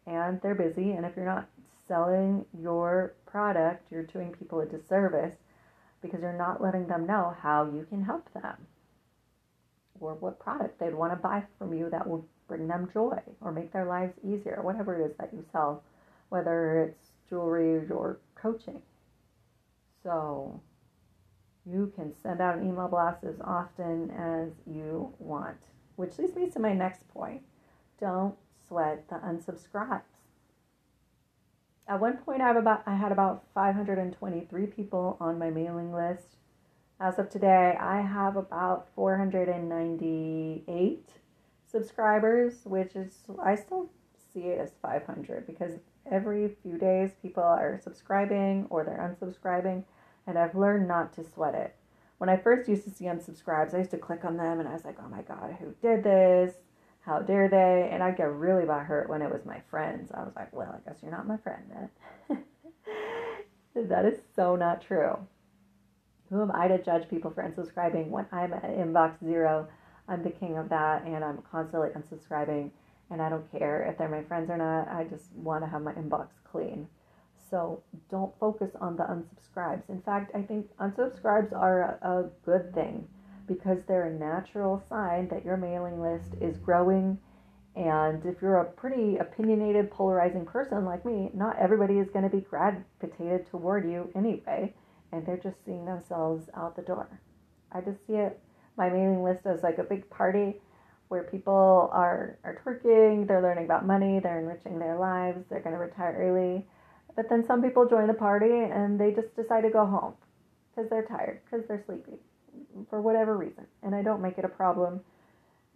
and 0.06 0.42
they're 0.42 0.56
busy 0.56 0.92
and 0.92 1.06
if 1.06 1.16
you're 1.16 1.26
not 1.26 1.48
selling 1.88 2.46
your 2.58 3.14
product, 3.26 3.88
you're 3.90 4.04
doing 4.04 4.32
people 4.32 4.60
a 4.60 4.66
disservice 4.66 5.36
because 6.02 6.22
you're 6.22 6.34
not 6.38 6.62
letting 6.62 6.88
them 6.88 7.06
know 7.08 7.36
how 7.42 7.66
you 7.66 7.86
can 7.90 8.04
help 8.04 8.32
them 8.34 8.68
or 10.02 10.16
what 10.16 10.40
product 10.40 10.80
they'd 10.80 10.96
want 10.96 11.12
to 11.14 11.18
buy 11.18 11.44
from 11.58 11.74
you 11.74 11.90
that 11.90 12.08
will 12.08 12.26
bring 12.48 12.68
them 12.68 12.90
joy 12.94 13.20
or 13.42 13.52
make 13.52 13.72
their 13.74 13.86
lives 13.86 14.14
easier, 14.24 14.60
whatever 14.62 15.00
it 15.02 15.06
is 15.12 15.18
that 15.18 15.34
you 15.34 15.46
sell, 15.52 15.84
whether 16.30 16.80
it's 16.82 17.12
jewelry 17.30 17.90
or 17.92 18.20
coaching. 18.36 18.82
So 20.04 20.62
You 21.66 21.92
can 21.96 22.14
send 22.24 22.42
out 22.42 22.58
an 22.58 22.68
email 22.68 22.88
blast 22.88 23.24
as 23.24 23.40
often 23.42 24.12
as 24.12 24.50
you 24.66 25.14
want. 25.20 25.58
Which 25.98 26.18
leads 26.18 26.36
me 26.36 26.50
to 26.52 26.60
my 26.60 26.74
next 26.74 27.08
point. 27.10 27.44
Don't 28.00 28.36
sweat 28.68 29.08
the 29.10 29.16
unsubscribes. 29.18 30.02
At 31.88 32.00
one 32.00 32.18
point 32.18 32.42
I 32.42 32.48
have 32.48 32.58
about 32.58 32.84
I 32.88 32.96
had 32.96 33.12
about 33.12 33.44
523 33.54 34.68
people 34.68 35.18
on 35.20 35.40
my 35.40 35.50
mailing 35.50 35.94
list. 35.94 36.39
As 37.02 37.18
of 37.18 37.30
today, 37.30 37.78
I 37.80 38.02
have 38.02 38.36
about 38.36 38.90
498 38.94 41.10
subscribers, 41.66 42.66
which 42.66 42.94
is 42.94 43.20
I 43.42 43.56
still 43.56 43.90
see 44.34 44.48
it 44.48 44.60
as 44.60 44.74
500 44.82 45.48
because 45.48 45.80
every 46.12 46.58
few 46.62 46.78
days 46.78 47.12
people 47.22 47.44
are 47.44 47.80
subscribing 47.82 48.68
or 48.70 48.84
they're 48.84 48.98
unsubscribing 48.98 49.86
and 50.28 50.38
I've 50.38 50.56
learned 50.56 50.90
not 50.90 51.14
to 51.14 51.24
sweat 51.24 51.56
it. 51.56 51.74
When 52.18 52.30
I 52.30 52.36
first 52.36 52.68
used 52.68 52.84
to 52.84 52.92
see 52.92 53.06
unsubscribes, 53.06 53.74
I 53.74 53.78
used 53.78 53.92
to 53.92 53.98
click 53.98 54.26
on 54.26 54.36
them 54.36 54.60
and 54.60 54.68
I 54.68 54.74
was 54.74 54.84
like, 54.84 54.98
oh 55.02 55.08
my 55.08 55.22
God, 55.22 55.56
who 55.58 55.74
did 55.82 56.04
this? 56.04 56.56
How 57.00 57.20
dare 57.20 57.48
they? 57.48 57.88
And 57.94 58.04
I'd 58.04 58.18
get 58.18 58.30
really 58.30 58.66
bad 58.66 58.88
hurt 58.88 59.08
when 59.08 59.22
it 59.22 59.32
was 59.32 59.46
my 59.46 59.62
friends. 59.70 60.12
I 60.14 60.24
was 60.24 60.36
like, 60.36 60.52
well, 60.52 60.76
I 60.76 60.90
guess 60.90 61.00
you're 61.02 61.12
not 61.12 61.26
my 61.26 61.38
friend 61.38 61.64
then. 62.28 62.44
that 63.88 64.04
is 64.04 64.20
so 64.36 64.58
not 64.58 64.82
true. 64.82 65.18
Who 66.30 66.42
am 66.42 66.52
I 66.52 66.68
to 66.68 66.82
judge 66.82 67.10
people 67.10 67.32
for 67.32 67.44
unsubscribing 67.44 68.10
when 68.10 68.26
I'm 68.32 68.54
at 68.54 68.64
inbox 68.64 69.24
zero? 69.24 69.68
I'm 70.08 70.24
the 70.24 70.30
king 70.30 70.58
of 70.58 70.70
that 70.70 71.04
and 71.06 71.24
I'm 71.24 71.42
constantly 71.52 71.90
unsubscribing 71.90 72.72
and 73.10 73.22
I 73.22 73.30
don't 73.30 73.52
care 73.52 73.84
if 73.84 73.98
they're 73.98 74.10
my 74.10 74.24
friends 74.24 74.50
or 74.50 74.58
not. 74.58 74.88
I 74.88 75.06
just 75.06 75.32
want 75.34 75.64
to 75.64 75.70
have 75.70 75.82
my 75.82 75.94
inbox 75.94 76.28
clean. 76.44 76.88
So 77.50 77.82
don't 78.12 78.38
focus 78.40 78.72
on 78.80 78.96
the 78.96 79.04
unsubscribes. 79.04 79.90
In 79.90 80.02
fact, 80.02 80.32
I 80.36 80.44
think 80.44 80.68
unsubscribes 80.78 81.52
are 81.52 81.98
a, 82.02 82.20
a 82.20 82.30
good 82.46 82.74
thing 82.76 83.08
because 83.48 83.80
they're 83.88 84.06
a 84.06 84.14
natural 84.14 84.84
sign 84.88 85.28
that 85.30 85.44
your 85.44 85.58
mailing 85.58 86.00
list 86.00 86.36
is 86.40 86.58
growing. 86.58 87.18
And 87.76 88.24
if 88.26 88.42
you're 88.42 88.58
a 88.58 88.66
pretty 88.66 89.18
opinionated, 89.18 89.90
polarizing 89.90 90.46
person 90.46 90.86
like 90.86 91.06
me, 91.06 91.32
not 91.34 91.58
everybody 91.58 91.98
is 91.98 92.10
going 92.12 92.30
to 92.30 92.36
be 92.36 92.42
gravitated 92.42 93.48
toward 93.48 93.90
you 93.90 94.12
anyway. 94.16 94.76
And 95.12 95.26
they're 95.26 95.38
just 95.38 95.64
seeing 95.66 95.86
themselves 95.86 96.50
out 96.56 96.76
the 96.76 96.82
door. 96.82 97.20
I 97.72 97.82
just 97.82 98.06
see 98.06 98.14
it, 98.14 98.40
my 98.78 98.90
mailing 98.90 99.24
list 99.24 99.46
as 99.46 99.64
like 99.64 99.78
a 99.78 99.84
big 99.84 100.10
party 100.10 100.56
where 101.08 101.24
people 101.24 101.90
are, 101.92 102.38
are 102.44 102.62
twerking, 102.64 103.28
they're 103.28 103.42
learning 103.42 103.66
about 103.66 103.86
money, 103.86 104.20
they're 104.20 104.40
enriching 104.40 104.78
their 104.78 104.98
lives, 104.98 105.44
they're 105.50 105.62
going 105.62 105.74
to 105.74 105.80
retire 105.80 106.16
early 106.20 106.66
but 107.20 107.28
then 107.28 107.44
some 107.46 107.62
people 107.62 107.86
join 107.86 108.08
the 108.08 108.14
party 108.14 108.46
and 108.46 108.98
they 108.98 109.12
just 109.12 109.36
decide 109.36 109.64
to 109.64 109.70
go 109.70 109.86
home 109.86 110.14
because 110.72 110.90
they're 110.90 111.04
tired, 111.04 111.42
because 111.44 111.68
they're 111.68 111.84
sleepy, 111.86 112.18
for 112.90 113.02
whatever 113.02 113.36
reason. 113.36 113.66
And 113.84 113.94
I 113.94 114.02
don't 114.02 114.22
make 114.22 114.38
it 114.38 114.46
a 114.46 114.48
problem. 114.48 115.02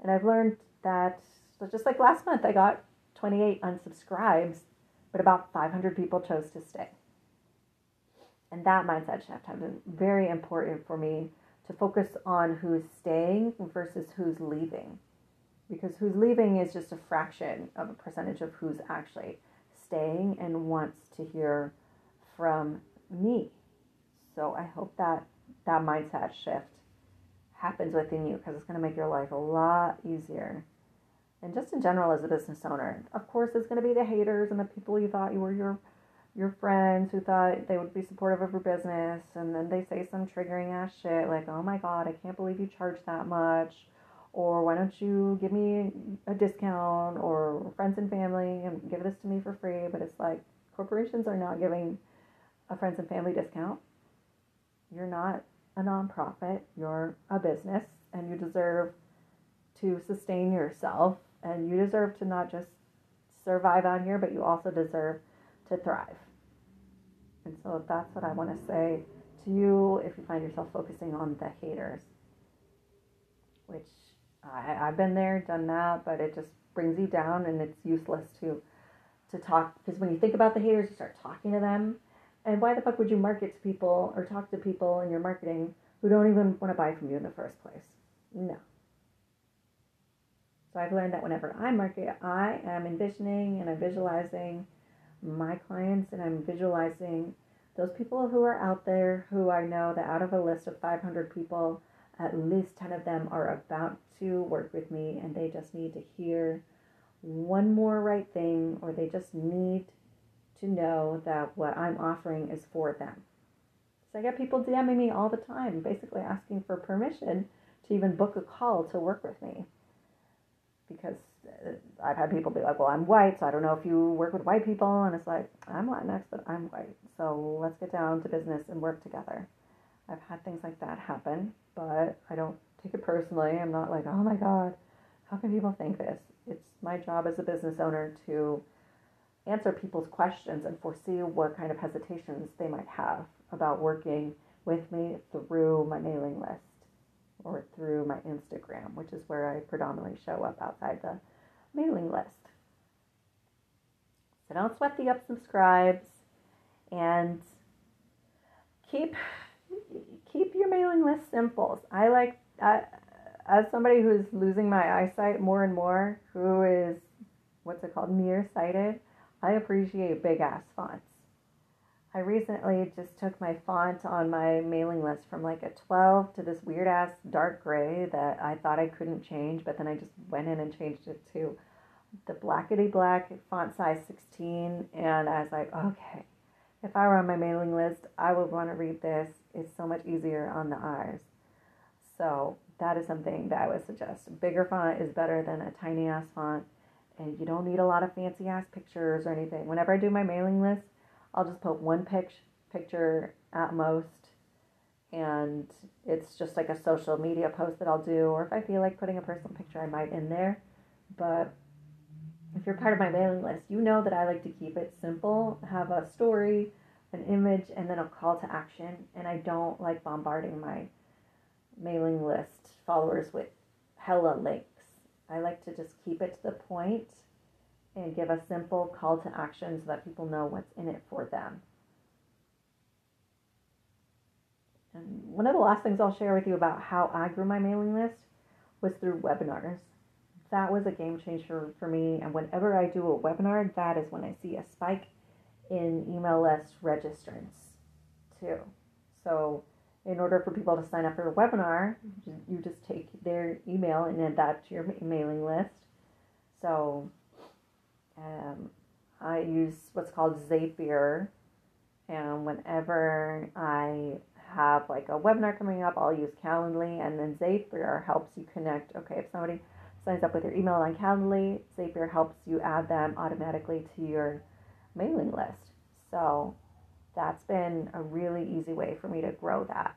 And 0.01 0.09
I've 0.09 0.23
learned 0.23 0.55
that, 0.83 1.21
so 1.59 1.67
just 1.67 1.85
like 1.85 1.99
last 1.99 2.25
month, 2.25 2.45
I 2.45 2.53
got 2.53 2.85
28 3.15 3.61
unsubscribes, 3.61 4.59
but 5.11 5.19
about 5.19 5.51
500 5.51 5.97
people 5.97 6.21
chose 6.21 6.49
to 6.51 6.61
stay. 6.61 6.87
And 8.53 8.63
that 8.65 8.85
mindset 8.85 9.25
shift 9.25 9.47
has 9.47 9.57
been 9.57 9.81
very 9.87 10.29
important 10.29 10.85
for 10.85 10.95
me 10.95 11.31
to 11.65 11.73
focus 11.73 12.09
on 12.23 12.57
who's 12.57 12.83
staying 12.99 13.53
versus 13.73 14.05
who's 14.15 14.39
leaving. 14.39 14.99
Because 15.71 15.95
who's 15.97 16.15
leaving 16.15 16.57
is 16.57 16.71
just 16.71 16.91
a 16.91 16.99
fraction 17.09 17.69
of 17.75 17.89
a 17.89 17.93
percentage 17.93 18.41
of 18.41 18.53
who's 18.53 18.77
actually 18.89 19.39
staying 19.83 20.37
and 20.39 20.65
wants 20.65 20.99
to 21.17 21.25
hear 21.33 21.73
from 22.37 22.81
me. 23.09 23.49
So 24.35 24.53
I 24.55 24.65
hope 24.65 24.95
that 24.97 25.25
that 25.65 25.81
mindset 25.81 26.35
shift 26.35 26.67
happens 27.53 27.95
within 27.95 28.27
you 28.27 28.37
because 28.37 28.55
it's 28.55 28.65
going 28.65 28.79
to 28.79 28.87
make 28.87 28.95
your 28.95 29.07
life 29.07 29.31
a 29.31 29.35
lot 29.35 29.97
easier. 30.05 30.63
And 31.41 31.55
just 31.55 31.73
in 31.73 31.81
general, 31.81 32.11
as 32.11 32.23
a 32.23 32.27
business 32.27 32.59
owner, 32.63 33.03
of 33.13 33.27
course, 33.27 33.49
there's 33.51 33.65
going 33.65 33.81
to 33.81 33.87
be 33.87 33.95
the 33.95 34.05
haters 34.05 34.51
and 34.51 34.59
the 34.59 34.65
people 34.65 34.99
you 34.99 35.07
thought 35.07 35.33
you 35.33 35.39
were 35.39 35.51
your 35.51 35.79
your 36.35 36.55
friends 36.59 37.11
who 37.11 37.19
thought 37.21 37.67
they 37.67 37.77
would 37.77 37.93
be 37.93 38.01
supportive 38.01 38.41
of 38.41 38.51
your 38.51 38.61
business, 38.61 39.23
and 39.35 39.53
then 39.53 39.69
they 39.69 39.85
say 39.85 40.07
some 40.09 40.27
triggering 40.27 40.71
ass 40.71 40.91
shit 41.01 41.27
like, 41.27 41.47
"Oh 41.47 41.61
my 41.63 41.77
god, 41.77 42.07
I 42.07 42.13
can't 42.13 42.35
believe 42.35 42.59
you 42.59 42.67
charge 42.67 42.99
that 43.05 43.27
much," 43.27 43.87
or 44.33 44.63
why 44.63 44.75
don't 44.75 44.99
you 45.01 45.37
give 45.41 45.51
me 45.51 45.91
a 46.27 46.33
discount 46.33 47.17
or 47.19 47.71
friends 47.75 47.97
and 47.97 48.09
family 48.09 48.65
and 48.65 48.89
give 48.89 49.03
this 49.03 49.17
to 49.21 49.27
me 49.27 49.39
for 49.41 49.53
free? 49.55 49.87
But 49.91 50.01
it's 50.01 50.19
like 50.19 50.41
corporations 50.75 51.27
are 51.27 51.37
not 51.37 51.59
giving 51.59 51.97
a 52.69 52.77
friends 52.77 52.99
and 52.99 53.07
family 53.07 53.33
discount. 53.33 53.79
You're 54.91 55.07
not 55.07 55.43
a 55.75 55.81
nonprofit 55.81 56.61
you're 56.77 57.15
a 57.29 57.39
business 57.39 57.83
and 58.13 58.29
you 58.29 58.37
deserve 58.37 58.93
to 59.79 59.99
sustain 60.05 60.53
yourself 60.53 61.17
and 61.41 61.69
you 61.69 61.77
deserve 61.77 62.17
to 62.19 62.25
not 62.25 62.51
just 62.51 62.67
survive 63.43 63.85
on 63.85 64.03
here 64.03 64.17
but 64.17 64.31
you 64.31 64.43
also 64.43 64.69
deserve 64.69 65.19
to 65.69 65.78
thrive 65.78 66.17
and 67.45 67.58
so 67.63 67.84
that's 67.88 68.13
what 68.15 68.23
i 68.23 68.32
want 68.34 68.49
to 68.49 68.65
say 68.65 68.99
to 69.43 69.52
you 69.52 69.97
if 70.06 70.17
you 70.17 70.23
find 70.26 70.43
yourself 70.43 70.67
focusing 70.73 71.13
on 71.13 71.36
the 71.39 71.49
haters 71.65 72.02
which 73.67 73.88
I, 74.43 74.78
I've 74.82 74.97
been 74.97 75.13
there, 75.13 75.43
done 75.47 75.67
that, 75.67 76.06
but 76.06 76.19
it 76.19 76.36
just 76.36 76.49
brings 76.73 76.99
you 76.99 77.08
down 77.08 77.45
and 77.45 77.62
it's 77.62 77.78
useless 77.84 78.28
to 78.39 78.62
to 79.32 79.39
talk 79.39 79.73
because 79.84 79.99
when 79.99 80.12
you 80.12 80.17
think 80.17 80.36
about 80.36 80.54
the 80.54 80.60
haters, 80.60 80.89
you 80.89 80.95
start 80.95 81.15
talking 81.21 81.54
to 81.54 81.60
them. 81.60 81.95
And 82.45 82.62
why 82.62 82.73
the 82.76 82.82
fuck 82.82 82.99
would 82.99 83.10
you 83.10 83.17
market 83.17 83.56
to 83.56 83.60
people 83.62 84.13
or 84.15 84.26
talk 84.26 84.52
to 84.52 84.58
people 84.58 84.99
in 84.99 85.10
your 85.10 85.21
marketing 85.21 85.73
who 86.02 86.10
don't 86.10 86.30
even 86.30 86.58
want 86.60 86.71
to 86.71 86.78
buy 86.78 86.93
from 86.93 87.10
you 87.10 87.17
in 87.17 87.23
the 87.23 87.32
first 87.32 87.60
place? 87.63 87.84
No. 88.36 88.58
So 90.73 90.80
I've 90.80 90.91
learned 90.91 91.13
that 91.13 91.23
whenever 91.23 91.56
I 91.58 91.71
market, 91.71 92.15
I 92.21 92.60
am 92.65 92.86
envisioning 92.86 93.62
and 93.62 93.69
I'm 93.69 93.78
visualizing 93.78 94.67
my 95.23 95.55
clients 95.55 96.13
and 96.13 96.21
I'm 96.21 96.43
visualizing 96.43 97.33
those 97.75 97.91
people 97.97 98.27
who 98.27 98.43
are 98.43 98.59
out 98.59 98.86
there 98.86 99.25
who 99.29 99.49
I 99.49 99.65
know 99.65 99.93
that 99.95 100.05
out 100.05 100.21
of 100.21 100.33
a 100.33 100.41
list 100.41 100.67
of 100.67 100.79
500 100.79 101.33
people, 101.33 101.81
at 102.19 102.38
least 102.38 102.77
10 102.77 102.91
of 102.91 103.05
them 103.05 103.27
are 103.31 103.53
about 103.53 103.97
to 104.19 104.43
work 104.43 104.71
with 104.73 104.91
me 104.91 105.19
and 105.21 105.33
they 105.33 105.49
just 105.49 105.73
need 105.73 105.93
to 105.93 106.03
hear 106.17 106.62
one 107.21 107.73
more 107.73 108.01
right 108.01 108.27
thing 108.33 108.77
or 108.81 108.91
they 108.91 109.07
just 109.07 109.33
need 109.33 109.86
to 110.59 110.67
know 110.67 111.21
that 111.25 111.57
what 111.57 111.77
I'm 111.77 111.97
offering 111.97 112.49
is 112.49 112.65
for 112.71 112.93
them. 112.93 113.23
So 114.12 114.19
I 114.19 114.21
get 114.21 114.38
people 114.38 114.63
DMing 114.63 114.97
me 114.97 115.09
all 115.09 115.29
the 115.29 115.38
time, 115.38 115.79
basically 115.79 116.21
asking 116.21 116.63
for 116.67 116.77
permission 116.77 117.49
to 117.88 117.93
even 117.93 118.15
book 118.15 118.36
a 118.36 118.41
call 118.41 118.83
to 118.86 118.99
work 118.99 119.23
with 119.23 119.41
me. 119.41 119.65
Because 120.89 121.15
I've 122.03 122.17
had 122.17 122.32
people 122.32 122.51
be 122.51 122.62
like, 122.62 122.79
well, 122.79 122.89
I'm 122.89 123.06
white, 123.06 123.39
so 123.39 123.45
I 123.45 123.51
don't 123.51 123.62
know 123.62 123.73
if 123.73 123.86
you 123.86 124.12
work 124.12 124.34
with 124.34 124.43
white 124.43 124.65
people. 124.65 125.03
And 125.03 125.15
it's 125.15 125.27
like, 125.27 125.49
I'm 125.67 125.88
Latinx, 125.88 126.23
but 126.32 126.43
I'm 126.47 126.69
white. 126.69 126.95
So 127.17 127.58
let's 127.62 127.77
get 127.79 127.91
down 127.91 128.21
to 128.23 128.29
business 128.29 128.62
and 128.69 128.82
work 128.82 129.03
together. 129.03 129.47
I've 130.10 130.21
had 130.27 130.43
things 130.43 130.60
like 130.63 130.79
that 130.79 130.99
happen, 130.99 131.53
but 131.75 132.19
I 132.29 132.36
don't 132.36 132.58
take 132.82 132.93
it 132.93 133.03
personally. 133.03 133.51
I'm 133.51 133.71
not 133.71 133.89
like, 133.89 134.06
oh 134.06 134.23
my 134.23 134.36
God, 134.36 134.73
how 135.29 135.38
can 135.38 135.53
people 135.53 135.73
think 135.77 135.97
this? 135.97 136.19
It's 136.47 136.63
my 136.82 136.97
job 136.97 137.25
as 137.27 137.39
a 137.39 137.43
business 137.43 137.79
owner 137.79 138.15
to 138.25 138.62
answer 139.47 139.71
people's 139.71 140.08
questions 140.10 140.65
and 140.65 140.79
foresee 140.79 141.23
what 141.23 141.56
kind 141.58 141.71
of 141.71 141.77
hesitations 141.77 142.49
they 142.60 142.67
might 142.67 142.88
have 142.88 143.25
about 143.51 143.79
working 143.82 144.34
with 144.65 144.89
me 144.91 145.15
through 145.32 145.86
my 145.89 145.99
mailing 145.99 146.39
list 146.39 146.62
or 147.43 147.65
through 147.75 148.06
my 148.06 148.17
Instagram, 148.19 148.93
which 148.93 149.12
is 149.12 149.21
where 149.27 149.56
I 149.56 149.60
predominantly 149.62 150.17
show 150.25 150.43
up 150.43 150.62
outside 150.62 151.01
the 151.01 151.19
mailing 151.73 152.12
list. 152.12 152.27
So 154.47 154.55
don't 154.55 154.75
sweat 154.77 154.97
the 154.97 155.03
unsubscribes 155.03 156.01
and 156.91 157.41
keep 158.89 159.15
keep 160.31 160.53
your 160.53 160.69
mailing 160.69 161.03
list 161.03 161.31
simple. 161.31 161.81
I 161.91 162.09
like 162.09 162.39
uh, 162.62 162.81
as 163.47 163.65
somebody 163.71 164.01
who's 164.01 164.25
losing 164.31 164.69
my 164.69 165.01
eyesight 165.01 165.41
more 165.41 165.63
and 165.63 165.73
more, 165.73 166.19
who 166.33 166.63
is 166.63 166.97
what's 167.63 167.83
it 167.83 167.93
called 167.93 168.12
nearsighted, 168.12 168.99
I 169.41 169.53
appreciate 169.53 170.21
big 170.21 170.41
ass 170.41 170.63
fonts. 170.75 171.12
I 172.15 172.19
recently 172.19 172.91
just 172.95 173.17
took 173.17 173.39
my 173.41 173.56
font 173.65 174.06
on 174.06 174.30
my 174.30 174.62
mailing 174.62 175.04
list 175.04 175.23
from 175.30 175.41
like 175.41 175.63
a 175.63 175.71
12 175.88 176.36
to 176.36 176.43
this 176.43 176.62
weird 176.63 176.88
ass 176.88 177.12
dark 177.32 177.63
gray 177.63 178.08
that 178.12 178.39
I 178.39 178.56
thought 178.56 178.78
I 178.78 178.88
couldn't 178.88 179.23
change, 179.23 179.63
but 179.65 179.80
then 179.80 179.88
I 179.88 179.95
just 179.95 180.12
went 180.30 180.47
in 180.47 180.60
and 180.60 180.78
changed 180.78 181.08
it 181.08 181.21
to 181.34 181.58
the 182.28 182.34
blackety 182.34 182.91
black 182.91 183.32
font 183.49 183.76
size 183.76 183.99
16. 184.06 184.89
And 184.93 185.28
I 185.28 185.41
was 185.41 185.52
like, 185.52 185.73
okay, 185.73 186.26
if 186.84 186.95
I 186.95 187.08
were 187.08 187.17
on 187.17 187.26
my 187.26 187.36
mailing 187.36 187.76
list, 187.76 188.06
I 188.15 188.34
would 188.34 188.52
want 188.52 188.69
to 188.69 188.76
read 188.76 189.02
this. 189.02 189.30
It's 189.56 189.76
so 189.76 189.88
much 189.88 190.06
easier 190.06 190.52
on 190.56 190.69
the 190.69 190.78
eyes. 190.78 191.19
So 192.15 192.58
that 192.80 192.95
is 192.95 193.08
something 193.08 193.49
that 193.49 193.62
I 193.62 193.67
would 193.67 193.88
suggest. 193.88 194.39
Bigger 194.39 194.65
font 194.65 195.02
is 195.02 195.12
better 195.12 195.41
than 195.41 195.62
a 195.62 195.71
tiny 195.71 196.08
ass 196.08 196.26
font. 196.36 196.63
And 197.17 197.39
you 197.39 197.45
don't 197.47 197.65
need 197.65 197.80
a 197.80 197.88
lot 197.88 198.04
of 198.04 198.13
fancy 198.13 198.47
ass 198.47 198.65
pictures 198.71 199.26
or 199.26 199.34
anything. 199.34 199.65
Whenever 199.65 199.93
I 199.93 199.97
do 199.97 200.12
my 200.12 200.23
mailing 200.23 200.62
list, 200.62 200.84
I'll 201.33 201.45
just 201.45 201.61
put 201.61 201.81
one 201.81 202.05
pic- 202.05 202.31
picture 202.71 203.33
at 203.51 203.73
most 203.73 204.07
and 205.13 205.67
it's 206.05 206.35
just 206.35 206.57
like 206.57 206.69
a 206.69 206.81
social 206.81 207.17
media 207.17 207.49
post 207.49 207.77
that 207.79 207.87
I'll 207.87 208.03
do, 208.03 208.25
or 208.25 208.43
if 208.45 208.51
I 208.51 208.61
feel 208.61 208.81
like 208.81 208.99
putting 208.99 209.19
a 209.19 209.21
personal 209.21 209.55
picture, 209.55 209.79
I 209.79 209.85
might 209.85 210.11
in 210.11 210.27
there. 210.27 210.61
But 211.15 211.53
if 212.55 212.65
you're 212.65 212.75
part 212.75 212.93
of 212.93 212.99
my 212.99 213.09
mailing 213.09 213.43
list, 213.43 213.61
you 213.69 213.79
know 213.79 214.03
that 214.03 214.11
I 214.11 214.25
like 214.25 214.41
to 214.43 214.49
keep 214.49 214.75
it 214.75 214.93
simple, 214.99 215.59
have 215.69 215.91
a 215.91 216.09
story, 216.09 216.71
an 217.13 217.23
image, 217.25 217.65
and 217.75 217.87
then 217.87 217.99
a 217.99 218.05
call 218.05 218.39
to 218.39 218.51
action. 218.51 219.05
And 219.15 219.27
I 219.27 219.37
don't 219.37 219.79
like 219.79 220.03
bombarding 220.03 220.59
my 220.59 220.87
mailing 221.79 222.25
list 222.25 222.69
followers 222.85 223.31
with 223.31 223.47
hella 223.95 224.35
links. 224.35 224.83
I 225.29 225.39
like 225.39 225.63
to 225.65 225.75
just 225.75 225.93
keep 226.03 226.23
it 226.23 226.37
to 226.37 226.43
the 226.43 226.51
point 226.51 227.07
and 227.95 228.15
give 228.15 228.29
a 228.29 228.41
simple 228.47 228.95
call 228.99 229.17
to 229.17 229.32
action 229.38 229.79
so 229.79 229.88
that 229.88 230.03
people 230.03 230.25
know 230.25 230.45
what's 230.45 230.71
in 230.77 230.88
it 230.88 231.01
for 231.10 231.25
them. 231.25 231.62
And 234.93 235.23
one 235.23 235.47
of 235.47 235.53
the 235.53 235.60
last 235.60 235.84
things 235.84 235.99
I'll 235.99 236.15
share 236.15 236.36
with 236.36 236.47
you 236.47 236.56
about 236.56 236.82
how 236.82 237.10
I 237.13 237.27
grew 237.29 237.45
my 237.45 237.60
mailing 237.60 237.93
list 237.93 238.19
was 238.82 238.93
through 238.99 239.21
webinars. 239.21 239.79
That 240.51 240.71
was 240.71 240.86
a 240.86 240.91
game 240.91 241.19
changer 241.23 241.73
for 241.79 241.88
me. 241.88 242.19
And 242.21 242.34
whenever 242.34 242.77
I 242.77 242.86
do 242.86 243.12
a 243.12 243.19
webinar, 243.19 243.73
that 243.75 243.97
is 243.97 244.12
when 244.12 244.23
I 244.23 244.36
see 244.41 244.56
a 244.56 244.63
spike 244.71 245.06
in 245.71 246.06
email 246.08 246.43
list 246.43 246.73
registrants 246.84 247.73
too. 248.39 248.60
So, 249.23 249.63
in 250.06 250.19
order 250.19 250.41
for 250.43 250.51
people 250.51 250.75
to 250.75 250.88
sign 250.89 251.06
up 251.06 251.15
for 251.15 251.29
a 251.29 251.34
webinar, 251.34 251.95
mm-hmm. 252.06 252.53
you 252.53 252.62
just 252.62 252.86
take 252.86 253.08
their 253.23 253.60
email 253.67 254.03
and 254.03 254.21
add 254.21 254.36
that 254.36 254.67
to 254.67 254.73
your 254.73 254.93
mailing 255.01 255.45
list. 255.45 255.73
So, 256.62 257.10
um, 258.17 258.69
I 259.21 259.39
use 259.39 259.76
what's 259.93 260.12
called 260.12 260.38
Zapier, 260.49 261.30
and 262.10 262.45
whenever 262.45 263.49
I 263.56 264.17
have 264.54 264.89
like 264.89 265.10
a 265.10 265.19
webinar 265.19 265.58
coming 265.58 265.84
up, 265.84 265.95
I'll 265.97 266.13
use 266.13 266.32
Calendly, 266.43 267.06
and 267.06 267.17
then 267.17 267.36
Zapier 267.36 268.06
helps 268.06 268.38
you 268.38 268.45
connect. 268.54 268.95
Okay, 268.95 269.15
if 269.19 269.32
somebody 269.32 269.60
signs 270.06 270.23
up 270.23 270.34
with 270.34 270.43
your 270.43 270.54
email 270.54 270.76
on 270.76 270.95
Calendly, 270.95 271.62
Zapier 271.78 272.12
helps 272.12 272.36
you 272.45 272.60
add 272.62 272.88
them 272.88 273.15
automatically 273.17 273.86
to 273.95 274.06
your 274.06 274.43
mailing 274.95 275.32
list. 275.32 275.71
So 276.12 276.56
that's 277.15 277.43
been 277.43 277.89
a 277.93 278.02
really 278.02 278.43
easy 278.43 278.73
way 278.73 278.97
for 278.99 279.08
me 279.08 279.21
to 279.21 279.32
grow 279.32 279.63
that. 279.65 279.95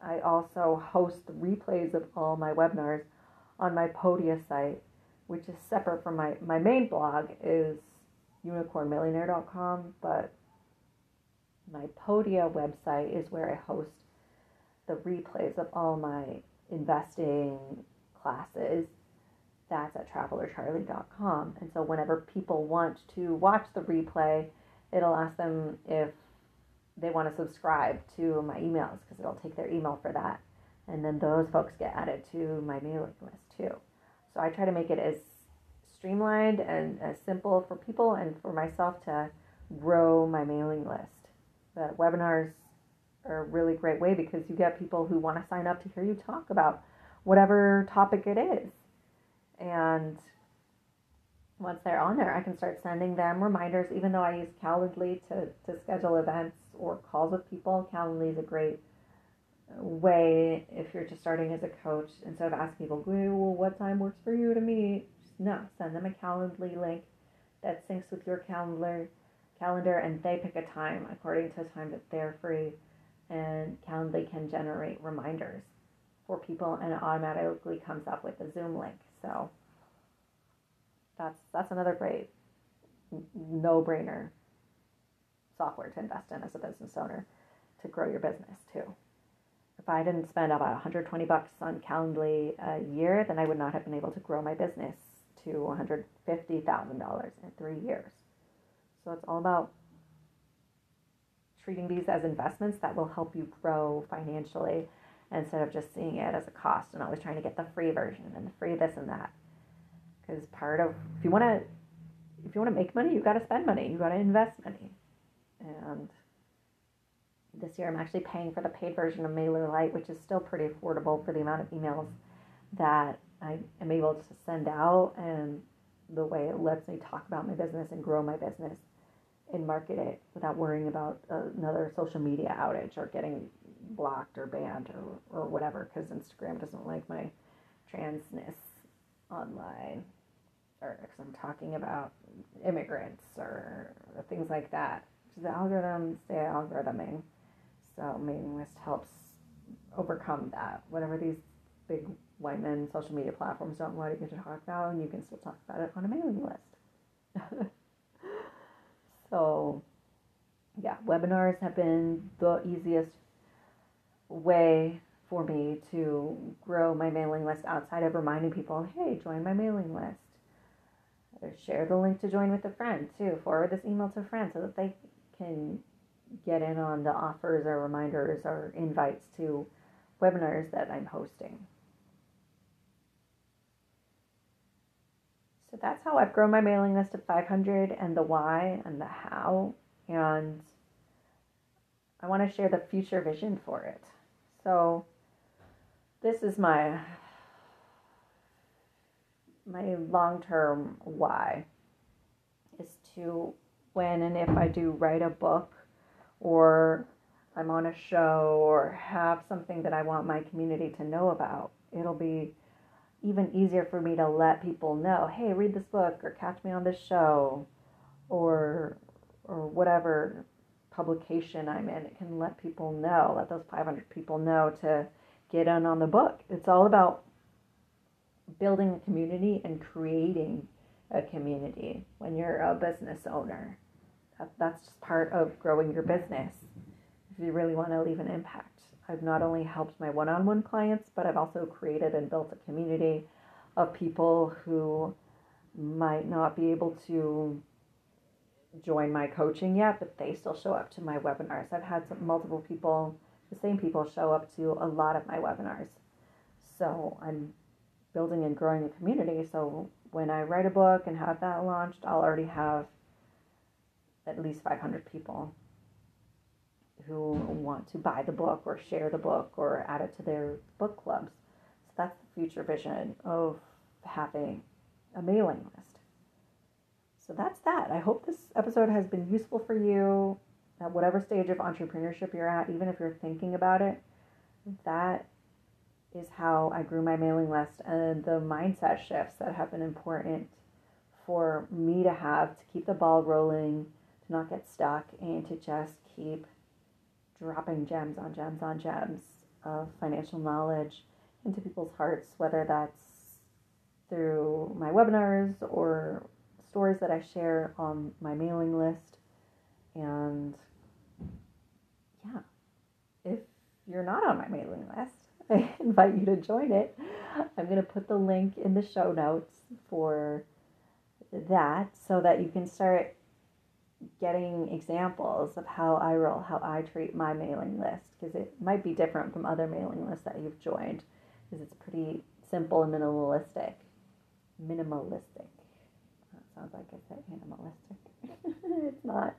I 0.00 0.20
also 0.20 0.82
host 0.84 1.26
replays 1.40 1.94
of 1.94 2.04
all 2.16 2.36
my 2.36 2.52
webinars 2.52 3.04
on 3.58 3.74
my 3.74 3.88
Podia 3.88 4.46
site, 4.46 4.82
which 5.26 5.48
is 5.48 5.56
separate 5.68 6.02
from 6.02 6.16
my, 6.16 6.34
my 6.44 6.58
main 6.58 6.88
blog 6.88 7.30
is 7.42 7.78
unicornmillionaire.com, 8.46 9.94
but 10.02 10.32
my 11.72 11.84
Podia 12.06 12.50
website 12.52 13.18
is 13.18 13.30
where 13.30 13.50
I 13.50 13.72
host 13.72 13.90
the 14.86 14.94
replays 14.94 15.58
of 15.58 15.68
all 15.72 15.96
my 15.96 16.40
investing 16.70 17.58
classes. 18.22 18.86
That's 19.70 19.96
at 19.96 20.12
travelercharly.com. 20.12 21.56
And 21.60 21.70
so 21.72 21.82
whenever 21.82 22.26
people 22.32 22.64
want 22.64 22.98
to 23.14 23.34
watch 23.34 23.66
the 23.74 23.80
replay, 23.80 24.46
it'll 24.92 25.16
ask 25.16 25.36
them 25.36 25.78
if 25.88 26.10
they 26.96 27.10
want 27.10 27.28
to 27.28 27.42
subscribe 27.42 28.00
to 28.16 28.42
my 28.42 28.58
emails 28.58 28.98
because 29.00 29.18
it'll 29.18 29.40
take 29.42 29.56
their 29.56 29.70
email 29.70 29.98
for 30.02 30.12
that. 30.12 30.40
And 30.86 31.04
then 31.04 31.18
those 31.18 31.48
folks 31.50 31.72
get 31.78 31.94
added 31.96 32.24
to 32.32 32.60
my 32.60 32.78
mailing 32.80 33.14
list 33.22 33.36
too. 33.56 33.74
So 34.34 34.40
I 34.40 34.50
try 34.50 34.64
to 34.64 34.72
make 34.72 34.90
it 34.90 34.98
as 34.98 35.16
streamlined 35.96 36.60
and 36.60 37.00
as 37.00 37.20
simple 37.24 37.64
for 37.66 37.76
people 37.76 38.14
and 38.14 38.34
for 38.42 38.52
myself 38.52 39.02
to 39.04 39.30
grow 39.80 40.26
my 40.26 40.44
mailing 40.44 40.86
list 40.86 41.28
that 41.76 41.96
webinars 41.96 42.52
are 43.24 43.38
a 43.38 43.44
really 43.44 43.74
great 43.74 44.00
way 44.00 44.14
because 44.14 44.42
you 44.48 44.56
get 44.56 44.78
people 44.78 45.06
who 45.06 45.18
want 45.18 45.40
to 45.40 45.48
sign 45.48 45.66
up 45.66 45.82
to 45.82 45.88
hear 45.94 46.04
you 46.04 46.14
talk 46.14 46.50
about 46.50 46.82
whatever 47.24 47.88
topic 47.92 48.26
it 48.26 48.38
is. 48.38 48.70
And 49.58 50.18
once 51.58 51.80
they're 51.84 52.00
on 52.00 52.16
there, 52.16 52.34
I 52.34 52.42
can 52.42 52.56
start 52.56 52.82
sending 52.82 53.16
them 53.16 53.42
reminders, 53.42 53.90
even 53.96 54.12
though 54.12 54.22
I 54.22 54.36
use 54.36 54.48
Calendly 54.62 55.26
to, 55.28 55.48
to 55.66 55.80
schedule 55.80 56.16
events 56.16 56.56
or 56.74 56.96
calls 57.10 57.32
with 57.32 57.48
people. 57.48 57.88
Calendly 57.92 58.32
is 58.32 58.38
a 58.38 58.42
great 58.42 58.78
way 59.78 60.66
if 60.70 60.92
you're 60.94 61.06
just 61.06 61.20
starting 61.20 61.52
as 61.52 61.62
a 61.62 61.70
coach. 61.82 62.10
Instead 62.24 62.52
of 62.52 62.52
asking 62.54 62.86
people, 62.86 63.02
well, 63.06 63.54
what 63.54 63.78
time 63.78 63.98
works 63.98 64.20
for 64.24 64.34
you 64.34 64.54
to 64.54 64.60
meet? 64.60 65.06
Just 65.22 65.40
no, 65.40 65.60
send 65.78 65.94
them 65.94 66.06
a 66.06 66.10
Calendly 66.10 66.78
link 66.80 67.02
that 67.62 67.88
syncs 67.88 68.10
with 68.10 68.26
your 68.26 68.38
calendar 68.38 69.08
calendar 69.58 69.98
and 69.98 70.22
they 70.22 70.38
pick 70.42 70.56
a 70.56 70.62
time 70.62 71.06
according 71.10 71.50
to 71.52 71.60
a 71.60 71.64
time 71.64 71.90
that 71.90 72.02
they're 72.10 72.36
free 72.40 72.72
and 73.30 73.78
Calendly 73.88 74.30
can 74.30 74.50
generate 74.50 75.02
reminders 75.02 75.62
for 76.26 76.38
people 76.38 76.74
and 76.82 76.92
it 76.92 77.02
automatically 77.02 77.80
comes 77.84 78.06
up 78.06 78.24
with 78.24 78.38
a 78.40 78.52
Zoom 78.52 78.76
link. 78.76 78.94
So 79.22 79.50
that's 81.18 81.40
that's 81.52 81.70
another 81.70 81.94
great 81.94 82.30
no-brainer 83.34 84.30
software 85.56 85.90
to 85.90 86.00
invest 86.00 86.32
in 86.32 86.42
as 86.42 86.54
a 86.54 86.58
business 86.58 86.96
owner 86.96 87.26
to 87.80 87.88
grow 87.88 88.10
your 88.10 88.20
business 88.20 88.60
too. 88.72 88.94
If 89.78 89.88
I 89.88 90.02
didn't 90.02 90.28
spend 90.28 90.52
about 90.52 90.72
120 90.72 91.24
bucks 91.24 91.50
on 91.60 91.80
Calendly 91.80 92.54
a 92.58 92.82
year, 92.94 93.24
then 93.26 93.38
I 93.38 93.46
would 93.46 93.58
not 93.58 93.72
have 93.72 93.84
been 93.84 93.94
able 93.94 94.10
to 94.12 94.20
grow 94.20 94.40
my 94.40 94.54
business 94.54 94.96
to 95.44 95.50
$150,000 95.50 97.30
in 97.42 97.50
3 97.58 97.78
years. 97.80 98.12
So 99.04 99.12
it's 99.12 99.24
all 99.28 99.38
about 99.38 99.72
treating 101.62 101.88
these 101.88 102.08
as 102.08 102.24
investments 102.24 102.78
that 102.78 102.94
will 102.94 103.08
help 103.08 103.34
you 103.36 103.48
grow 103.62 104.04
financially 104.08 104.88
instead 105.32 105.62
of 105.62 105.72
just 105.72 105.92
seeing 105.94 106.16
it 106.16 106.34
as 106.34 106.46
a 106.46 106.50
cost 106.50 106.94
and 106.94 107.02
always 107.02 107.20
trying 107.20 107.36
to 107.36 107.42
get 107.42 107.56
the 107.56 107.66
free 107.74 107.90
version 107.90 108.32
and 108.36 108.46
the 108.46 108.52
free 108.58 108.74
this 108.74 108.96
and 108.96 109.08
that. 109.08 109.30
Because 110.26 110.46
part 110.46 110.80
of 110.80 110.94
if 111.18 111.24
you 111.24 111.30
want 111.30 111.44
to 111.44 111.60
if 112.46 112.54
you 112.54 112.60
want 112.60 112.74
to 112.74 112.78
make 112.78 112.94
money, 112.94 113.14
you 113.14 113.20
got 113.20 113.34
to 113.34 113.44
spend 113.44 113.66
money. 113.66 113.90
You 113.90 113.98
got 113.98 114.10
to 114.10 114.16
invest 114.16 114.52
money. 114.64 114.90
And 115.60 116.10
this 117.60 117.78
year 117.78 117.88
I'm 117.88 117.96
actually 117.96 118.20
paying 118.20 118.52
for 118.52 118.62
the 118.62 118.68
paid 118.68 118.96
version 118.96 119.24
of 119.24 119.32
MailerLite, 119.32 119.92
which 119.92 120.08
is 120.08 120.18
still 120.20 120.40
pretty 120.40 120.66
affordable 120.66 121.24
for 121.24 121.32
the 121.32 121.40
amount 121.40 121.62
of 121.62 121.70
emails 121.70 122.06
that 122.74 123.18
I 123.40 123.58
am 123.80 123.90
able 123.90 124.14
to 124.14 124.34
send 124.46 124.68
out 124.68 125.14
and 125.16 125.60
the 126.14 126.24
way 126.24 126.48
it 126.48 126.58
lets 126.58 126.86
me 126.88 126.98
talk 126.98 127.26
about 127.28 127.46
my 127.46 127.54
business 127.54 127.92
and 127.92 128.02
grow 128.02 128.22
my 128.22 128.36
business 128.36 128.76
and 129.52 129.66
market 129.66 129.98
it 129.98 130.20
without 130.34 130.56
worrying 130.56 130.88
about 130.88 131.20
another 131.28 131.92
social 131.94 132.20
media 132.20 132.54
outage 132.58 132.96
or 132.96 133.06
getting 133.06 133.48
blocked 133.90 134.38
or 134.38 134.46
banned 134.46 134.90
or, 134.94 135.18
or 135.30 135.48
whatever 135.48 135.90
because 135.92 136.10
Instagram 136.10 136.60
doesn't 136.60 136.86
like 136.86 137.08
my 137.08 137.30
transness 137.92 138.54
online 139.30 140.04
or 140.80 140.98
because 141.00 141.18
I'm 141.18 141.34
talking 141.40 141.74
about 141.74 142.12
immigrants 142.66 143.24
or 143.36 143.94
things 144.28 144.50
like 144.50 144.70
that. 144.70 145.04
The 145.42 145.48
algorithms 145.48 146.16
stay 146.24 146.34
algorithming. 146.34 147.22
So 147.96 148.18
mailing 148.18 148.56
list 148.56 148.72
helps 148.84 149.08
overcome 149.96 150.50
that. 150.54 150.82
Whatever 150.90 151.16
these 151.16 151.36
big 151.88 152.06
white 152.38 152.60
men 152.60 152.88
social 152.92 153.14
media 153.14 153.32
platforms 153.32 153.78
don't 153.78 153.94
want 153.94 154.20
you 154.20 154.26
to 154.26 154.36
talk 154.36 154.60
about, 154.64 154.92
and 154.92 155.00
you 155.00 155.08
can 155.08 155.22
still 155.22 155.38
talk 155.38 155.56
about 155.68 155.80
it 155.80 155.92
on 155.96 156.04
a 156.04 156.08
mailing 156.08 156.42
list. 156.42 157.70
So, 159.34 159.82
yeah, 160.80 160.94
webinars 161.04 161.58
have 161.60 161.74
been 161.74 162.30
the 162.38 162.62
easiest 162.64 163.10
way 164.28 165.00
for 165.28 165.44
me 165.44 165.80
to 165.90 166.54
grow 166.64 166.94
my 166.94 167.10
mailing 167.10 167.44
list 167.44 167.64
outside 167.64 168.04
of 168.04 168.14
reminding 168.14 168.52
people, 168.52 168.86
hey, 168.96 169.20
join 169.24 169.42
my 169.42 169.52
mailing 169.52 169.92
list. 169.92 170.20
Or 171.42 171.52
share 171.66 171.84
the 171.84 171.96
link 171.96 172.20
to 172.20 172.30
join 172.30 172.52
with 172.52 172.64
a 172.64 172.70
friend 172.70 173.08
too. 173.18 173.40
Forward 173.42 173.70
this 173.70 173.84
email 173.84 174.08
to 174.10 174.20
a 174.20 174.24
friend 174.24 174.52
so 174.54 174.60
that 174.60 174.76
they 174.76 174.94
can 175.36 175.80
get 176.44 176.62
in 176.62 176.78
on 176.78 177.04
the 177.04 177.10
offers 177.10 177.66
or 177.66 177.82
reminders 177.82 178.44
or 178.44 178.72
invites 178.76 179.24
to 179.36 179.66
webinars 180.20 180.70
that 180.72 180.90
I'm 180.90 181.06
hosting. 181.06 181.58
So 185.70 185.78
that's 185.82 186.04
how 186.04 186.18
I've 186.18 186.32
grown 186.32 186.50
my 186.50 186.60
mailing 186.60 186.94
list 186.94 187.12
to 187.12 187.18
500 187.18 187.96
and 187.98 188.16
the 188.16 188.22
why 188.22 188.80
and 188.84 189.00
the 189.00 189.06
how. 189.06 189.74
And 190.08 190.60
I 192.20 192.26
want 192.26 192.48
to 192.48 192.54
share 192.54 192.68
the 192.68 192.82
future 192.90 193.20
vision 193.20 193.60
for 193.64 193.82
it. 193.82 194.00
So 194.62 195.04
this 196.22 196.42
is 196.42 196.58
my 196.58 197.00
my 199.66 199.94
long-term 199.94 200.96
why 201.00 201.64
is 202.78 202.88
to 203.14 203.54
when 203.94 204.22
and 204.22 204.36
if 204.36 204.50
I 204.50 204.68
do 204.68 204.90
write 204.90 205.22
a 205.22 205.30
book 205.30 205.72
or 206.44 207.08
I'm 207.56 207.70
on 207.70 207.86
a 207.86 207.94
show 208.10 208.60
or 208.60 208.92
have 208.92 209.42
something 209.48 209.82
that 209.82 209.92
I 209.92 210.02
want 210.02 210.26
my 210.26 210.40
community 210.42 210.94
to 210.98 211.04
know 211.04 211.30
about, 211.30 211.72
it'll 211.98 212.14
be 212.14 212.52
even 213.22 213.50
easier 213.54 213.86
for 213.90 214.00
me 214.00 214.14
to 214.16 214.28
let 214.28 214.62
people 214.62 214.94
know, 214.94 215.28
hey, 215.32 215.54
read 215.54 215.74
this 215.74 215.86
book 215.90 216.20
or 216.22 216.36
catch 216.38 216.62
me 216.62 216.70
on 216.70 216.84
this 216.84 216.98
show 217.08 217.66
or 218.28 218.98
or 219.44 219.66
whatever 219.66 220.44
publication 220.90 221.68
I'm 221.68 221.88
in. 221.88 222.06
It 222.06 222.18
can 222.18 222.38
let 222.38 222.62
people 222.62 222.92
know, 222.92 223.34
let 223.36 223.48
those 223.48 223.64
500 223.70 224.08
people 224.10 224.38
know 224.38 224.72
to 224.80 225.06
get 225.50 225.66
in 225.66 225.86
on 225.86 225.98
the 225.98 226.06
book. 226.06 226.40
It's 226.48 226.68
all 226.68 226.86
about 226.86 227.24
building 228.58 228.90
a 228.90 229.04
community 229.04 229.60
and 229.64 229.80
creating 229.80 230.66
a 231.10 231.22
community 231.22 232.04
when 232.18 232.36
you're 232.36 232.58
a 232.58 232.74
business 232.74 233.20
owner. 233.26 233.78
That, 234.38 234.50
that's 234.58 234.82
just 234.82 235.00
part 235.00 235.32
of 235.32 235.58
growing 235.60 235.92
your 235.92 236.02
business 236.02 236.52
if 237.32 237.44
you 237.44 237.52
really 237.52 237.74
want 237.74 237.90
to 237.90 238.02
leave 238.02 238.20
an 238.20 238.28
impact. 238.28 238.80
I've 239.08 239.22
not 239.22 239.42
only 239.42 239.64
helped 239.64 239.98
my 240.00 240.10
one 240.10 240.28
on 240.28 240.46
one 240.46 240.62
clients, 240.62 241.10
but 241.14 241.26
I've 241.26 241.36
also 241.36 241.66
created 241.66 242.14
and 242.14 242.30
built 242.30 242.52
a 242.52 242.64
community 242.64 243.24
of 243.76 243.92
people 243.92 244.54
who 244.64 245.14
might 245.76 246.28
not 246.28 246.56
be 246.56 246.70
able 246.70 246.96
to 247.06 247.60
join 248.84 249.12
my 249.12 249.26
coaching 249.26 249.76
yet, 249.76 249.98
but 249.98 250.16
they 250.18 250.34
still 250.34 250.56
show 250.56 250.72
up 250.72 250.90
to 250.94 251.00
my 251.00 251.18
webinars. 251.18 251.72
I've 251.72 251.82
had 251.82 252.08
some, 252.08 252.24
multiple 252.24 252.64
people, 252.66 253.18
the 253.52 253.58
same 253.58 253.78
people, 253.78 254.08
show 254.14 254.32
up 254.32 254.54
to 254.56 254.72
a 254.80 254.86
lot 254.86 255.16
of 255.16 255.26
my 255.26 255.36
webinars. 255.36 255.88
So 256.78 257.18
I'm 257.22 257.52
building 258.14 258.44
and 258.44 258.56
growing 258.56 258.84
a 258.84 258.88
community. 258.88 259.46
So 259.50 259.90
when 260.10 260.30
I 260.30 260.42
write 260.42 260.66
a 260.66 260.70
book 260.70 261.04
and 261.06 261.16
have 261.16 261.40
that 261.40 261.64
launched, 261.64 262.04
I'll 262.04 262.20
already 262.20 262.46
have 262.46 262.86
at 264.26 264.42
least 264.42 264.62
500 264.62 265.10
people 265.10 265.54
who 267.06 267.32
want 267.48 267.88
to 267.92 267.98
buy 267.98 268.22
the 268.22 268.32
book 268.32 268.62
or 268.64 268.78
share 268.78 269.10
the 269.10 269.18
book 269.18 269.52
or 269.56 269.84
add 269.88 270.00
it 270.00 270.16
to 270.16 270.22
their 270.22 270.56
book 270.78 271.02
clubs. 271.02 271.32
So 271.86 271.92
that's 271.96 272.16
the 272.16 272.40
future 272.40 272.62
vision 272.62 273.14
of 273.24 273.58
having 274.02 274.62
a 275.14 275.22
mailing 275.22 275.64
list. 275.76 275.98
So 277.26 277.32
that's 277.32 277.60
that. 277.60 277.90
I 277.90 277.98
hope 277.98 278.26
this 278.26 278.36
episode 278.56 278.90
has 278.90 279.06
been 279.06 279.30
useful 279.30 279.58
for 279.58 279.76
you 279.76 280.38
at 280.80 280.92
whatever 280.92 281.20
stage 281.20 281.48
of 281.48 281.58
entrepreneurship 281.58 282.34
you're 282.34 282.48
at, 282.48 282.70
even 282.70 282.88
if 282.88 283.00
you're 283.00 283.16
thinking 283.20 283.54
about 283.54 283.80
it. 283.80 284.02
That 284.84 285.26
is 286.14 286.28
how 286.36 286.70
I 286.74 286.82
grew 286.82 287.02
my 287.02 287.16
mailing 287.16 287.50
list 287.50 287.80
and 287.86 288.24
the 288.24 288.40
mindset 288.40 289.06
shifts 289.06 289.36
that 289.38 289.54
have 289.54 289.70
been 289.70 289.82
important 289.82 290.48
for 291.26 291.66
me 291.70 292.02
to 292.02 292.12
have 292.12 292.58
to 292.58 292.64
keep 292.72 292.86
the 292.86 292.94
ball 292.94 293.22
rolling, 293.22 293.86
to 294.26 294.32
not 294.32 294.50
get 294.50 294.68
stuck, 294.68 295.06
and 295.20 295.46
to 295.48 295.56
just 295.56 295.94
keep 296.14 296.46
dropping 297.38 297.86
gems 297.86 298.18
on 298.18 298.34
gems 298.34 298.62
on 298.62 298.78
gems 298.78 299.20
of 299.64 299.88
financial 300.00 300.38
knowledge 300.38 301.04
into 301.44 301.60
people's 301.60 301.92
hearts, 301.96 302.28
whether 302.38 302.64
that's 302.66 303.38
through 304.08 304.74
my 304.78 304.90
webinars 304.90 305.54
or 305.60 306.26
stories 306.70 306.98
that 307.00 307.10
I 307.10 307.22
share 307.32 307.74
on 307.78 308.12
my 308.20 308.34
mailing 308.34 308.76
list. 308.76 309.18
And 309.94 310.54
yeah, 312.24 312.40
if 313.24 313.38
you're 313.86 314.04
not 314.04 314.26
on 314.26 314.38
my 314.38 314.48
mailing 314.48 314.86
list, 314.96 315.14
I 315.50 315.74
invite 315.80 316.18
you 316.18 316.24
to 316.26 316.36
join 316.36 316.72
it. 316.72 316.98
I'm 317.58 317.66
going 317.66 317.76
to 317.76 317.82
put 317.82 318.08
the 318.08 318.16
link 318.16 318.56
in 318.56 318.74
the 318.74 318.86
show 318.86 319.12
notes 319.12 319.52
for 319.88 320.44
that 321.32 321.88
so 322.08 322.20
that 322.20 322.40
you 322.40 322.48
can 322.48 322.66
start 322.66 323.14
getting 324.20 324.68
examples 324.72 325.56
of 325.56 325.66
how 325.66 325.96
I 325.96 326.14
roll, 326.14 326.40
how 326.40 326.60
I 326.62 326.82
treat 326.82 327.14
my 327.14 327.32
mailing 327.32 327.78
list, 327.78 328.06
because 328.18 328.34
it 328.34 328.52
might 328.60 328.82
be 328.84 328.92
different 328.94 329.32
from 329.32 329.46
other 329.46 329.66
mailing 329.66 330.08
lists 330.08 330.24
that 330.24 330.36
you've 330.42 330.60
joined, 330.60 331.02
because 331.50 331.62
it's 331.62 331.74
pretty 331.74 332.22
simple 332.50 332.82
and 332.82 332.92
minimalistic. 332.92 333.74
Minimalistic. 334.62 335.48
That 336.32 336.42
sounds 336.54 336.72
like 336.74 336.86
I 336.92 336.98
said 337.08 337.22
animalistic. 337.32 337.96
it's 338.86 339.04
not. 339.04 339.34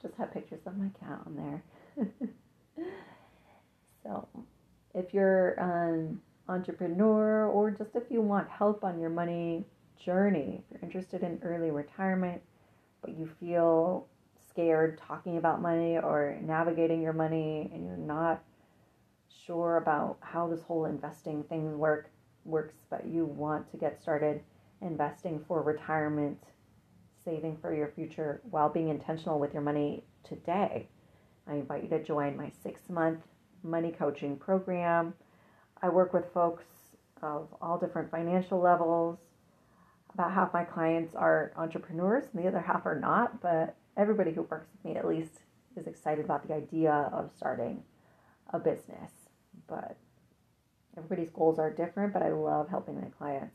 Just 0.00 0.14
have 0.16 0.32
pictures 0.32 0.60
of 0.66 0.76
my 0.76 0.90
cat 1.00 1.20
on 1.26 1.36
there. 1.36 2.08
so, 4.02 4.28
if 4.94 5.12
you're 5.12 5.50
an 5.52 6.20
entrepreneur 6.48 7.46
or 7.46 7.70
just 7.70 7.90
if 7.94 8.04
you 8.10 8.20
want 8.20 8.48
help 8.48 8.84
on 8.84 8.98
your 8.98 9.10
money 9.10 9.64
journey, 10.02 10.62
if 10.64 10.70
you're 10.70 10.80
interested 10.82 11.22
in 11.22 11.38
early 11.42 11.70
retirement, 11.70 12.40
but 13.02 13.16
you 13.16 13.28
feel 13.40 14.06
scared 14.50 15.00
talking 15.06 15.36
about 15.36 15.60
money 15.60 15.98
or 15.98 16.38
navigating 16.42 17.00
your 17.00 17.12
money 17.12 17.70
and 17.72 17.84
you're 17.84 17.96
not 17.96 18.42
sure 19.46 19.76
about 19.76 20.18
how 20.20 20.48
this 20.48 20.62
whole 20.62 20.84
investing 20.84 21.42
thing 21.44 21.78
work 21.78 22.10
works 22.44 22.74
but 22.90 23.06
you 23.06 23.24
want 23.24 23.70
to 23.70 23.76
get 23.76 24.00
started 24.00 24.40
investing 24.80 25.42
for 25.46 25.62
retirement 25.62 26.38
saving 27.24 27.56
for 27.60 27.74
your 27.74 27.88
future 27.88 28.40
while 28.50 28.68
being 28.68 28.88
intentional 28.88 29.38
with 29.38 29.52
your 29.52 29.62
money 29.62 30.04
today. 30.24 30.88
I 31.46 31.54
invite 31.54 31.82
you 31.82 31.88
to 31.90 32.02
join 32.02 32.36
my 32.36 32.50
six 32.62 32.88
month 32.88 33.20
money 33.62 33.92
coaching 33.92 34.36
program. 34.36 35.14
I 35.82 35.88
work 35.88 36.12
with 36.12 36.32
folks 36.32 36.64
of 37.22 37.48
all 37.60 37.78
different 37.78 38.10
financial 38.10 38.60
levels 38.60 39.18
about 40.18 40.32
half 40.32 40.52
my 40.52 40.64
clients 40.64 41.14
are 41.14 41.52
entrepreneurs 41.56 42.24
and 42.32 42.42
the 42.42 42.48
other 42.48 42.60
half 42.60 42.84
are 42.84 42.98
not, 42.98 43.40
but 43.40 43.76
everybody 43.96 44.32
who 44.32 44.42
works 44.42 44.66
with 44.72 44.84
me 44.84 44.98
at 44.98 45.06
least 45.06 45.42
is 45.76 45.86
excited 45.86 46.24
about 46.24 46.46
the 46.46 46.52
idea 46.52 47.08
of 47.12 47.30
starting 47.36 47.84
a 48.52 48.58
business. 48.58 49.12
But 49.68 49.96
everybody's 50.96 51.30
goals 51.30 51.60
are 51.60 51.70
different, 51.70 52.12
but 52.12 52.24
I 52.24 52.30
love 52.30 52.68
helping 52.68 53.00
my 53.00 53.06
clients 53.16 53.54